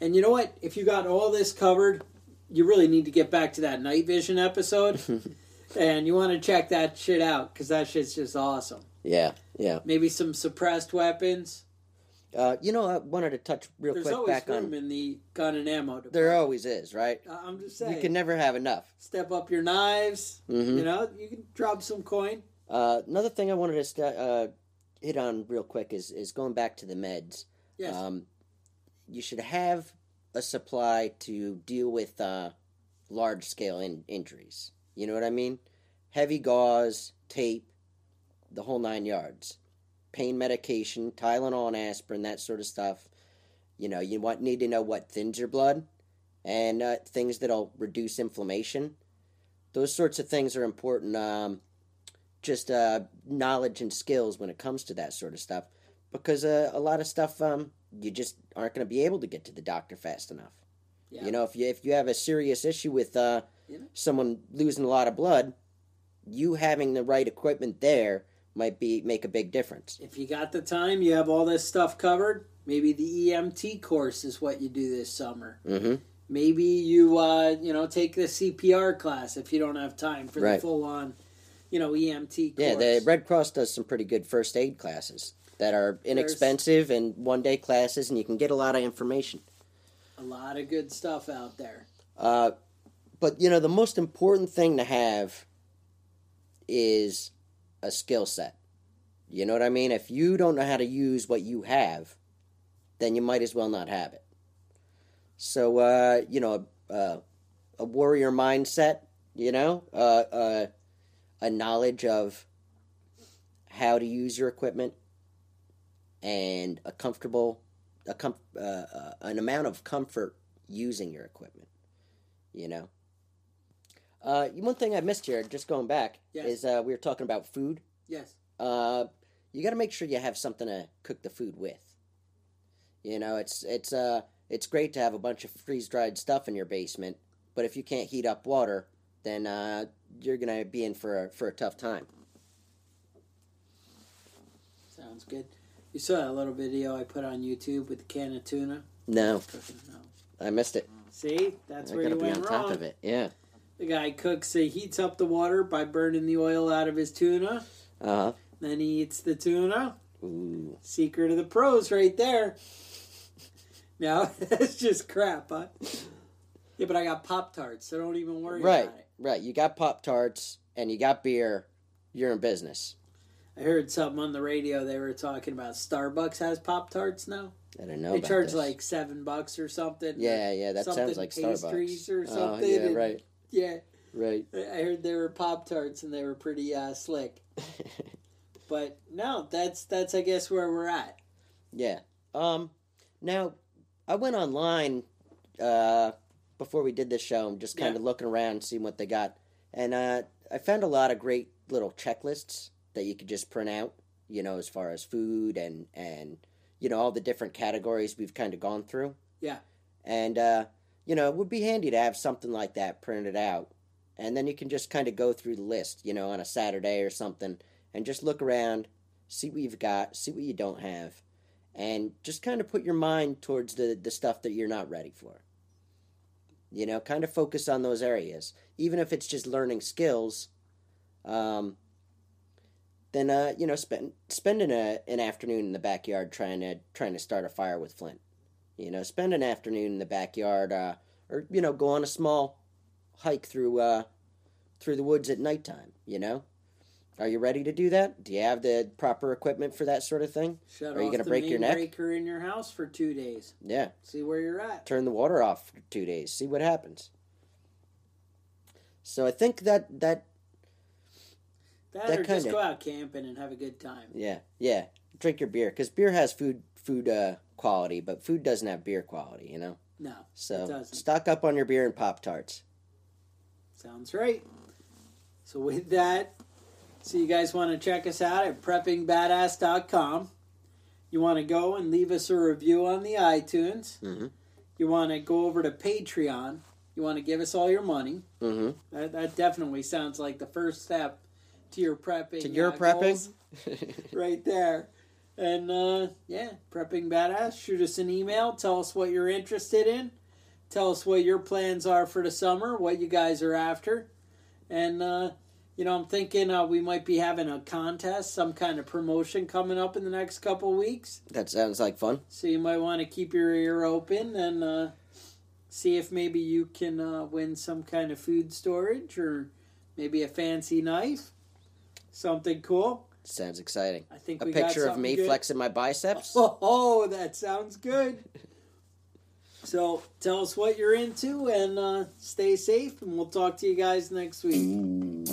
And 0.00 0.14
you 0.14 0.22
know 0.22 0.30
what, 0.30 0.56
if 0.60 0.76
you 0.76 0.84
got 0.84 1.06
all 1.06 1.30
this 1.30 1.52
covered, 1.52 2.02
you 2.50 2.66
really 2.66 2.88
need 2.88 3.06
to 3.06 3.10
get 3.10 3.30
back 3.30 3.54
to 3.54 3.62
that 3.62 3.80
night 3.80 4.06
vision 4.06 4.38
episode. 4.38 5.00
and 5.78 6.06
you 6.06 6.14
want 6.14 6.32
to 6.32 6.38
check 6.38 6.68
that 6.68 6.98
shit 6.98 7.22
out 7.22 7.54
because 7.54 7.68
that 7.68 7.88
shit's 7.88 8.14
just 8.14 8.36
awesome. 8.36 8.82
Yeah. 9.02 9.32
Yeah. 9.58 9.80
Maybe 9.84 10.08
some 10.08 10.34
suppressed 10.34 10.92
weapons. 10.92 11.64
Uh, 12.34 12.56
you 12.62 12.72
know, 12.72 12.86
I 12.86 12.96
wanted 12.98 13.30
to 13.30 13.38
touch 13.38 13.68
real 13.78 13.92
There's 13.94 14.04
quick 14.06 14.16
always 14.16 14.28
back 14.28 14.48
room 14.48 14.66
on. 14.66 14.74
in 14.74 14.88
the 14.88 15.18
gun 15.34 15.54
and 15.54 15.68
ammo 15.68 15.92
department. 15.96 16.12
There 16.14 16.32
always 16.34 16.64
is, 16.64 16.94
right? 16.94 17.20
I'm 17.28 17.58
just 17.58 17.76
saying. 17.78 17.94
You 17.94 18.00
can 18.00 18.12
never 18.12 18.36
have 18.36 18.56
enough. 18.56 18.90
step 18.98 19.30
up 19.30 19.50
your 19.50 19.62
knives. 19.62 20.40
Mhm. 20.48 20.78
You 20.78 20.84
know, 20.84 21.10
you 21.18 21.28
can 21.28 21.46
drop 21.54 21.82
some 21.82 22.02
coin. 22.02 22.42
Uh, 22.68 23.02
another 23.06 23.28
thing 23.28 23.50
I 23.50 23.54
wanted 23.54 23.74
to 23.74 23.84
st- 23.84 24.16
uh, 24.16 24.48
hit 25.02 25.16
on 25.18 25.44
real 25.46 25.62
quick 25.64 25.92
is 25.92 26.10
is 26.10 26.32
going 26.32 26.54
back 26.54 26.76
to 26.78 26.86
the 26.86 26.94
meds. 26.94 27.44
Yes. 27.76 27.94
Um, 27.94 28.26
you 29.06 29.20
should 29.20 29.40
have 29.40 29.92
a 30.34 30.40
supply 30.40 31.12
to 31.20 31.56
deal 31.66 31.90
with 31.90 32.18
uh, 32.18 32.50
large 33.10 33.44
scale 33.44 33.80
in- 33.80 34.04
injuries. 34.08 34.72
You 34.94 35.06
know 35.06 35.12
what 35.12 35.24
I 35.24 35.30
mean? 35.30 35.58
Heavy 36.10 36.38
gauze, 36.38 37.12
tape, 37.28 37.66
the 38.50 38.62
whole 38.62 38.78
nine 38.78 39.04
yards. 39.04 39.58
Pain 40.12 40.38
medication, 40.38 41.12
Tylenol 41.12 41.68
and 41.68 41.76
aspirin, 41.76 42.22
that 42.22 42.40
sort 42.40 42.60
of 42.60 42.66
stuff. 42.66 43.08
You 43.78 43.88
know, 43.88 44.00
you 44.00 44.20
want 44.20 44.40
need 44.40 44.60
to 44.60 44.68
know 44.68 44.82
what 44.82 45.10
thins 45.10 45.38
your 45.38 45.48
blood 45.48 45.86
and 46.44 46.82
uh, 46.82 46.96
things 47.06 47.38
that'll 47.38 47.72
reduce 47.78 48.18
inflammation. 48.18 48.94
Those 49.72 49.94
sorts 49.94 50.18
of 50.18 50.28
things 50.28 50.56
are 50.56 50.64
important. 50.64 51.16
Um, 51.16 51.60
just 52.42 52.70
uh, 52.70 53.00
knowledge 53.24 53.80
and 53.80 53.92
skills 53.92 54.38
when 54.38 54.50
it 54.50 54.58
comes 54.58 54.84
to 54.84 54.94
that 54.94 55.12
sort 55.12 55.32
of 55.32 55.40
stuff, 55.40 55.64
because 56.10 56.44
uh, 56.44 56.70
a 56.74 56.80
lot 56.80 57.00
of 57.00 57.06
stuff 57.06 57.40
um, 57.40 57.70
you 58.00 58.10
just 58.10 58.36
aren't 58.56 58.74
going 58.74 58.86
to 58.86 58.88
be 58.88 59.04
able 59.04 59.20
to 59.20 59.26
get 59.26 59.44
to 59.44 59.52
the 59.52 59.62
doctor 59.62 59.96
fast 59.96 60.30
enough. 60.30 60.52
Yeah. 61.10 61.24
You 61.24 61.32
know, 61.32 61.44
if 61.44 61.54
you 61.56 61.66
if 61.68 61.84
you 61.84 61.92
have 61.92 62.08
a 62.08 62.14
serious 62.14 62.64
issue 62.64 62.90
with 62.90 63.16
uh, 63.16 63.42
You 63.68 63.86
someone 63.94 64.40
losing 64.52 64.84
a 64.84 64.88
lot 64.88 65.08
of 65.08 65.16
blood, 65.16 65.52
you 66.26 66.54
having 66.54 66.94
the 66.94 67.02
right 67.04 67.26
equipment 67.26 67.80
there 67.80 68.24
might 68.54 68.78
be 68.78 69.00
make 69.02 69.24
a 69.24 69.28
big 69.28 69.50
difference. 69.50 69.98
If 70.00 70.18
you 70.18 70.26
got 70.26 70.52
the 70.52 70.62
time, 70.62 71.02
you 71.02 71.12
have 71.14 71.28
all 71.28 71.44
this 71.44 71.66
stuff 71.66 71.96
covered. 71.98 72.46
Maybe 72.66 72.92
the 72.92 73.28
EMT 73.30 73.82
course 73.82 74.24
is 74.24 74.40
what 74.40 74.60
you 74.60 74.68
do 74.68 74.90
this 74.96 75.12
summer. 75.12 75.58
hmm 75.66 75.94
Maybe 76.28 76.64
you, 76.64 77.18
uh, 77.18 77.56
you 77.60 77.72
know, 77.74 77.86
take 77.86 78.14
the 78.14 78.22
CPR 78.22 78.98
class 78.98 79.36
if 79.36 79.52
you 79.52 79.58
don't 79.58 79.76
have 79.76 79.96
time 79.96 80.28
for 80.28 80.40
the 80.40 80.58
full 80.58 80.82
on, 80.84 81.12
you 81.70 81.78
know, 81.78 81.92
EMT 81.92 82.56
course. 82.56 82.66
Yeah, 82.66 82.74
the 82.74 83.02
Red 83.04 83.26
Cross 83.26 83.50
does 83.50 83.74
some 83.74 83.84
pretty 83.84 84.04
good 84.04 84.26
first 84.26 84.56
aid 84.56 84.78
classes 84.78 85.34
that 85.58 85.74
are 85.74 85.98
inexpensive 86.04 86.90
and 86.90 87.14
one 87.16 87.42
day 87.42 87.58
classes, 87.58 88.08
and 88.08 88.16
you 88.16 88.24
can 88.24 88.38
get 88.38 88.50
a 88.50 88.54
lot 88.54 88.76
of 88.76 88.82
information. 88.82 89.40
a 90.16 90.22
lot 90.22 90.56
of 90.56 90.70
good 90.70 90.90
stuff 90.90 91.28
out 91.28 91.58
there. 91.58 91.86
Uh, 92.16 92.52
but 93.20 93.38
you 93.40 93.50
know, 93.50 93.60
the 93.60 93.68
most 93.68 93.98
important 93.98 94.48
thing 94.48 94.78
to 94.78 94.84
have 94.84 95.44
is 96.66 97.30
a 97.82 97.90
skill 97.90 98.26
set. 98.26 98.56
You 99.28 99.46
know 99.46 99.54
what 99.54 99.62
I 99.62 99.70
mean? 99.70 99.92
If 99.92 100.10
you 100.10 100.36
don't 100.36 100.56
know 100.56 100.66
how 100.66 100.76
to 100.76 100.84
use 100.84 101.28
what 101.28 101.42
you 101.42 101.62
have, 101.62 102.14
then 102.98 103.14
you 103.14 103.22
might 103.22 103.42
as 103.42 103.54
well 103.54 103.68
not 103.68 103.88
have 103.88 104.12
it. 104.12 104.22
So, 105.36 105.78
uh, 105.78 106.20
you 106.28 106.40
know, 106.40 106.66
uh, 106.90 107.18
a 107.78 107.84
warrior 107.84 108.30
mindset, 108.30 109.00
you 109.34 109.50
know, 109.50 109.84
uh, 109.92 110.66
a 111.40 111.50
knowledge 111.50 112.04
of 112.04 112.46
how 113.70 113.98
to 113.98 114.04
use 114.04 114.38
your 114.38 114.48
equipment, 114.48 114.92
and 116.22 116.80
a 116.84 116.92
comfortable, 116.92 117.62
a 118.06 118.14
com- 118.14 118.34
uh, 118.56 118.60
uh, 118.60 119.12
an 119.22 119.38
amount 119.38 119.66
of 119.66 119.82
comfort 119.82 120.36
using 120.68 121.10
your 121.12 121.24
equipment. 121.24 121.68
You 122.52 122.68
know. 122.68 122.88
Uh, 124.24 124.48
one 124.50 124.74
thing 124.74 124.94
I 124.94 125.00
missed 125.00 125.26
here, 125.26 125.42
just 125.42 125.66
going 125.68 125.86
back, 125.86 126.18
Yes. 126.32 126.46
is 126.46 126.64
uh, 126.64 126.82
we 126.84 126.92
were 126.92 126.98
talking 126.98 127.24
about 127.24 127.46
food. 127.46 127.80
Yes. 128.08 128.34
Uh, 128.58 129.04
you 129.52 129.62
got 129.62 129.70
to 129.70 129.76
make 129.76 129.92
sure 129.92 130.06
you 130.06 130.18
have 130.18 130.36
something 130.38 130.66
to 130.68 130.88
cook 131.02 131.22
the 131.22 131.30
food 131.30 131.56
with. 131.56 131.78
You 133.02 133.18
know, 133.18 133.36
it's 133.36 133.64
it's 133.64 133.92
uh 133.92 134.20
it's 134.48 134.66
great 134.68 134.92
to 134.92 135.00
have 135.00 135.12
a 135.12 135.18
bunch 135.18 135.44
of 135.44 135.50
freeze 135.50 135.88
dried 135.88 136.16
stuff 136.16 136.46
in 136.46 136.54
your 136.54 136.64
basement, 136.66 137.16
but 137.56 137.64
if 137.64 137.76
you 137.76 137.82
can't 137.82 138.08
heat 138.08 138.24
up 138.26 138.46
water, 138.46 138.86
then 139.24 139.44
uh, 139.46 139.86
you're 140.20 140.36
gonna 140.36 140.64
be 140.64 140.84
in 140.84 140.94
for 140.94 141.24
a, 141.24 141.28
for 141.30 141.48
a 141.48 141.52
tough 141.52 141.76
time. 141.76 142.06
Sounds 144.96 145.24
good. 145.24 145.46
You 145.92 145.98
saw 146.00 146.16
that 146.16 146.32
little 146.32 146.54
video 146.54 146.96
I 146.96 147.02
put 147.04 147.24
on 147.24 147.42
YouTube 147.42 147.88
with 147.88 147.98
the 147.98 148.04
can 148.04 148.36
of 148.36 148.44
tuna 148.44 148.84
No. 149.08 149.42
No. 149.90 150.46
I 150.46 150.50
missed 150.50 150.76
it. 150.76 150.88
See, 151.10 151.54
that's 151.68 151.90
I 151.92 151.94
where 151.96 152.08
you 152.08 152.14
be 152.14 152.22
went 152.22 152.36
on 152.36 152.42
wrong. 152.42 152.62
top 152.62 152.70
of 152.70 152.82
it. 152.82 152.96
Yeah. 153.02 153.28
The 153.82 153.88
guy 153.88 154.12
cooks, 154.12 154.52
he 154.52 154.68
heats 154.68 155.00
up 155.00 155.18
the 155.18 155.26
water 155.26 155.64
by 155.64 155.84
burning 155.84 156.24
the 156.24 156.36
oil 156.36 156.72
out 156.72 156.86
of 156.86 156.94
his 156.94 157.10
tuna. 157.10 157.64
Uh 158.00 158.06
huh. 158.06 158.32
Then 158.60 158.78
he 158.78 159.02
eats 159.02 159.18
the 159.18 159.34
tuna. 159.34 159.96
Ooh. 160.22 160.78
Secret 160.82 161.32
of 161.32 161.36
the 161.36 161.42
pros, 161.42 161.90
right 161.90 162.16
there. 162.16 162.54
No, 163.98 164.26
that's 164.38 164.76
just 164.76 165.08
crap, 165.08 165.48
huh? 165.48 165.66
Yeah, 166.78 166.86
but 166.86 166.94
I 166.94 167.02
got 167.02 167.24
Pop 167.24 167.56
Tarts, 167.56 167.84
so 167.84 167.98
don't 167.98 168.14
even 168.14 168.40
worry 168.40 168.60
Right, 168.60 168.84
about 168.84 168.98
it. 168.98 169.06
right. 169.18 169.40
You 169.40 169.52
got 169.52 169.74
Pop 169.76 170.04
Tarts 170.04 170.58
and 170.76 170.88
you 170.88 170.96
got 170.96 171.24
beer. 171.24 171.66
You're 172.12 172.30
in 172.30 172.38
business. 172.38 172.94
I 173.58 173.62
heard 173.62 173.90
something 173.90 174.20
on 174.20 174.32
the 174.32 174.42
radio. 174.42 174.84
They 174.84 174.96
were 175.00 175.12
talking 175.12 175.54
about 175.54 175.74
Starbucks 175.74 176.38
has 176.38 176.60
Pop 176.60 176.90
Tarts 176.90 177.26
now. 177.26 177.50
I 177.82 177.86
don't 177.86 178.00
know. 178.00 178.12
They 178.12 178.20
charge 178.20 178.46
this. 178.46 178.54
like 178.54 178.80
seven 178.80 179.24
bucks 179.24 179.58
or 179.58 179.68
something. 179.68 180.14
Yeah, 180.18 180.52
yeah. 180.52 180.72
That 180.72 180.84
sounds 180.84 181.16
like 181.18 181.34
pastries 181.34 182.06
Starbucks. 182.06 182.08
or 182.10 182.22
Oh, 182.28 182.34
something. 182.34 182.70
yeah, 182.70 182.76
and- 182.86 182.94
right, 182.96 183.22
Yeah, 183.60 183.76
right. 184.14 184.46
I 184.54 184.82
heard 184.82 185.02
they 185.02 185.14
were 185.14 185.28
Pop 185.28 185.68
Tarts 185.68 186.02
and 186.02 186.12
they 186.12 186.24
were 186.24 186.34
pretty 186.34 186.74
uh, 186.74 186.94
slick. 186.94 187.42
but 188.68 188.98
no, 189.12 189.46
that's 189.50 189.84
that's 189.84 190.14
I 190.14 190.22
guess 190.22 190.50
where 190.50 190.70
we're 190.70 190.88
at. 190.88 191.18
Yeah. 191.72 192.00
Um. 192.34 192.70
Now, 193.20 193.52
I 194.08 194.16
went 194.16 194.34
online 194.36 195.02
uh, 195.60 196.12
before 196.58 196.82
we 196.82 196.92
did 196.92 197.10
this 197.10 197.22
show. 197.22 197.46
I'm 197.48 197.58
just 197.58 197.76
kind 197.76 197.92
Yeah. 197.94 197.98
of 197.98 198.02
looking 198.04 198.26
around, 198.26 198.64
seeing 198.64 198.82
what 198.82 198.98
they 198.98 199.06
got, 199.06 199.36
and 199.74 199.92
uh, 199.94 200.22
I 200.50 200.58
found 200.58 200.82
a 200.82 200.86
lot 200.88 201.10
of 201.10 201.18
great 201.18 201.50
little 201.68 201.90
checklists 201.92 202.70
that 202.94 203.04
you 203.04 203.14
could 203.14 203.28
just 203.28 203.50
print 203.50 203.68
out. 203.70 203.92
You 204.28 204.42
know, 204.42 204.56
as 204.56 204.68
far 204.68 204.90
as 204.90 205.04
food 205.04 205.58
and 205.58 205.86
and 205.92 206.38
you 206.80 206.88
know 206.88 206.98
all 206.98 207.12
the 207.12 207.20
different 207.20 207.52
categories 207.52 208.16
we've 208.16 208.34
kind 208.34 208.54
of 208.54 208.60
gone 208.60 208.84
through. 208.84 209.14
Yeah. 209.42 209.58
And 210.04 210.38
uh, 210.38 210.64
you 211.04 211.14
know, 211.14 211.28
it 211.28 211.34
would 211.34 211.48
be 211.48 211.62
handy 211.62 211.90
to 211.90 211.98
have 211.98 212.16
something 212.16 212.52
like 212.52 212.74
that 212.74 213.02
printed 213.02 213.36
out, 213.36 213.72
and 214.16 214.36
then 214.36 214.46
you 214.46 214.54
can 214.54 214.68
just 214.68 214.90
kind 214.90 215.08
of 215.08 215.16
go 215.16 215.32
through 215.32 215.56
the 215.56 215.62
list. 215.62 216.04
You 216.04 216.14
know, 216.14 216.30
on 216.30 216.40
a 216.40 216.44
Saturday 216.44 217.02
or 217.02 217.10
something, 217.10 217.58
and 217.94 218.06
just 218.06 218.22
look 218.22 218.42
around, 218.42 218.88
see 219.28 219.50
what 219.50 219.60
you've 219.60 219.78
got, 219.78 220.16
see 220.16 220.30
what 220.30 220.42
you 220.42 220.54
don't 220.54 220.80
have 220.80 221.22
and 221.74 222.12
just 222.22 222.42
kind 222.42 222.60
of 222.60 222.68
put 222.68 222.84
your 222.84 222.94
mind 222.94 223.40
towards 223.40 223.74
the, 223.74 223.98
the 224.00 224.10
stuff 224.10 224.42
that 224.42 224.52
you're 224.52 224.68
not 224.68 224.90
ready 224.90 225.12
for. 225.14 225.42
You 226.70 226.86
know, 226.86 227.00
kind 227.00 227.24
of 227.24 227.32
focus 227.32 227.68
on 227.68 227.82
those 227.82 228.02
areas. 228.02 228.54
Even 228.78 228.98
if 228.98 229.12
it's 229.12 229.26
just 229.26 229.46
learning 229.46 229.80
skills, 229.80 230.48
um, 231.24 231.76
then 233.12 233.28
uh, 233.28 233.52
you 233.58 233.66
know, 233.66 233.76
spend 233.76 234.12
spending 234.28 234.70
a, 234.70 234.98
an 235.06 235.20
afternoon 235.20 235.66
in 235.66 235.72
the 235.72 235.78
backyard 235.78 236.32
trying 236.32 236.60
to 236.60 236.76
trying 236.94 237.12
to 237.12 237.18
start 237.18 237.44
a 237.44 237.50
fire 237.50 237.78
with 237.78 237.92
flint. 237.92 238.20
You 238.76 238.90
know, 238.90 239.02
spend 239.02 239.34
an 239.34 239.42
afternoon 239.42 239.86
in 239.86 239.98
the 239.98 240.06
backyard, 240.06 240.72
uh, 240.72 240.94
or 241.28 241.44
you 241.50 241.60
know, 241.60 241.72
go 241.72 241.88
on 241.88 242.02
a 242.02 242.06
small 242.06 242.58
hike 243.18 243.46
through 243.46 243.80
uh, 243.80 244.02
through 244.80 244.96
the 244.96 245.02
woods 245.02 245.30
at 245.30 245.38
nighttime. 245.38 245.92
You 246.06 246.18
know, 246.18 246.42
are 247.18 247.28
you 247.28 247.38
ready 247.38 247.62
to 247.64 247.72
do 247.72 247.90
that? 247.90 248.24
Do 248.24 248.32
you 248.32 248.40
have 248.42 248.62
the 248.62 248.90
proper 248.96 249.32
equipment 249.32 249.74
for 249.76 249.84
that 249.84 250.02
sort 250.02 250.22
of 250.22 250.32
thing? 250.32 250.58
Shut 250.68 250.96
Are 250.96 251.02
you 251.02 251.10
gonna 251.10 251.22
the 251.24 251.30
break 251.30 251.42
main 251.44 251.50
your 251.50 251.60
neck? 251.60 251.74
breaker 251.74 252.12
in 252.12 252.24
your 252.26 252.40
house 252.40 252.70
for 252.72 252.86
two 252.86 253.14
days. 253.14 253.54
Yeah. 253.64 253.88
See 254.02 254.22
where 254.22 254.40
you're 254.40 254.60
at. 254.60 254.86
turn 254.86 255.04
the 255.04 255.10
water 255.10 255.42
off 255.42 255.68
for 255.70 255.80
two 255.90 256.04
days, 256.06 256.32
see 256.32 256.46
what 256.46 256.60
happens. 256.60 257.10
So 259.02 259.26
I 259.26 259.30
think 259.30 259.60
that 259.60 260.00
that 260.00 260.24
That, 261.92 262.06
That 262.06 262.20
or 262.20 262.24
just 262.24 262.44
kinda- 262.46 262.50
go 262.52 262.58
out 262.58 262.80
camping 262.80 263.26
and 263.26 263.36
have 263.36 263.52
a 263.52 263.56
good 263.56 263.78
time. 263.78 264.08
yeah 264.14 264.38
yeah 264.58 264.86
drink 265.18 265.38
your 265.40 265.48
beer 265.48 265.68
because 265.70 265.90
beer 265.90 266.10
has 266.10 266.32
food 266.32 266.62
food 266.82 267.08
uh, 267.08 267.36
quality, 267.56 268.00
but 268.00 268.24
food 268.24 268.42
doesn't 268.42 268.66
have 268.68 268.84
beer 268.84 269.02
quality, 269.02 269.48
you 269.50 269.58
know. 269.58 269.78
No, 269.98 270.14
So 270.34 270.82
stock 270.90 271.28
up 271.28 271.44
on 271.44 271.54
your 271.54 271.64
beer 271.64 271.86
and 271.86 271.94
pop 271.94 272.20
tarts. 272.20 272.62
Sounds 273.76 274.12
right. 274.14 274.44
So 275.44 275.60
with 275.60 275.90
that, 275.90 276.34
so 277.02 277.18
you 277.18 277.26
guys 277.26 277.54
want 277.54 277.70
to 277.70 277.78
check 277.78 278.06
us 278.06 278.20
out 278.20 278.46
at 278.46 278.62
preppingbadass.com. 278.62 280.30
You 281.10 281.20
want 281.20 281.38
to 281.38 281.44
go 281.44 281.76
and 281.76 281.90
leave 281.90 282.10
us 282.10 282.30
a 282.30 282.36
review 282.36 282.86
on 282.86 283.02
the 283.02 283.14
iTunes. 283.14 284.00
Mhm. 284.00 284.30
You 284.78 284.88
want 284.88 285.10
to 285.10 285.20
go 285.20 285.46
over 285.46 285.62
to 285.62 285.70
Patreon. 285.70 286.60
You 286.96 287.02
want 287.02 287.16
to 287.16 287.22
give 287.22 287.40
us 287.40 287.54
all 287.54 287.70
your 287.70 287.82
money. 287.82 288.22
Mm-hmm. 288.40 288.70
That, 288.96 289.12
that 289.12 289.36
definitely 289.36 289.82
sounds 289.82 290.18
like 290.18 290.38
the 290.38 290.46
first 290.46 290.82
step 290.82 291.20
to 291.72 291.80
your 291.80 291.96
prepping. 291.96 292.40
To 292.42 292.48
your 292.48 292.72
uh, 292.72 292.76
prepping? 292.76 293.32
right 294.12 294.44
there. 294.44 294.88
And 295.38 295.70
uh, 295.70 296.08
yeah, 296.26 296.50
prepping 296.70 297.08
badass. 297.08 297.58
Shoot 297.58 297.80
us 297.80 297.98
an 297.98 298.10
email. 298.10 298.52
Tell 298.52 298.80
us 298.80 298.94
what 298.94 299.10
you're 299.10 299.28
interested 299.28 299.86
in. 299.86 300.10
Tell 300.68 300.90
us 300.90 301.04
what 301.04 301.24
your 301.24 301.38
plans 301.38 301.86
are 301.86 302.06
for 302.06 302.22
the 302.22 302.30
summer. 302.30 302.76
What 302.76 303.00
you 303.00 303.06
guys 303.06 303.42
are 303.42 303.54
after. 303.54 304.08
And 304.68 305.02
uh, 305.02 305.30
you 305.76 305.84
know, 305.84 305.96
I'm 305.96 306.06
thinking 306.06 306.50
uh, 306.50 306.64
we 306.64 306.80
might 306.80 307.04
be 307.04 307.16
having 307.16 307.48
a 307.48 307.60
contest, 307.60 308.34
some 308.34 308.52
kind 308.52 308.78
of 308.78 308.86
promotion 308.86 309.46
coming 309.46 309.78
up 309.78 309.96
in 309.96 310.04
the 310.04 310.10
next 310.10 310.40
couple 310.40 310.74
weeks. 310.74 311.22
that 311.30 311.48
sounds 311.48 311.80
like 311.80 311.98
fun. 311.98 312.20
So 312.28 312.46
you 312.46 312.58
might 312.58 312.76
want 312.76 313.00
to 313.00 313.06
keep 313.06 313.32
your 313.32 313.54
ear 313.54 313.84
open 313.84 314.36
and 314.36 314.62
uh, 314.62 314.88
see 315.70 315.96
if 315.96 316.12
maybe 316.12 316.40
you 316.40 316.66
can 316.66 317.00
uh, 317.00 317.24
win 317.24 317.56
some 317.56 317.82
kind 317.82 318.12
of 318.12 318.18
food 318.18 318.52
storage 318.52 319.18
or 319.18 319.48
maybe 319.96 320.22
a 320.22 320.28
fancy 320.28 320.82
knife. 320.82 321.30
Something 322.10 322.60
cool. 322.60 323.08
Sounds 323.24 323.60
exciting. 323.60 324.04
I 324.10 324.16
think 324.18 324.42
A 324.42 324.46
we 324.46 324.52
got 324.52 324.66
picture 324.66 324.86
of 324.86 324.98
me 324.98 325.16
good. 325.16 325.26
flexing 325.26 325.56
my 325.56 325.68
biceps. 325.68 326.32
Oh, 326.36 327.06
that 327.08 327.36
sounds 327.36 327.76
good. 327.76 328.22
So 329.64 330.02
tell 330.20 330.40
us 330.40 330.56
what 330.56 330.76
you're 330.76 330.94
into 330.94 331.48
and 331.48 331.78
uh, 331.78 332.04
stay 332.18 332.56
safe, 332.56 333.00
and 333.02 333.16
we'll 333.16 333.26
talk 333.26 333.56
to 333.58 333.66
you 333.66 333.76
guys 333.76 334.10
next 334.10 334.42
week. 334.42 335.28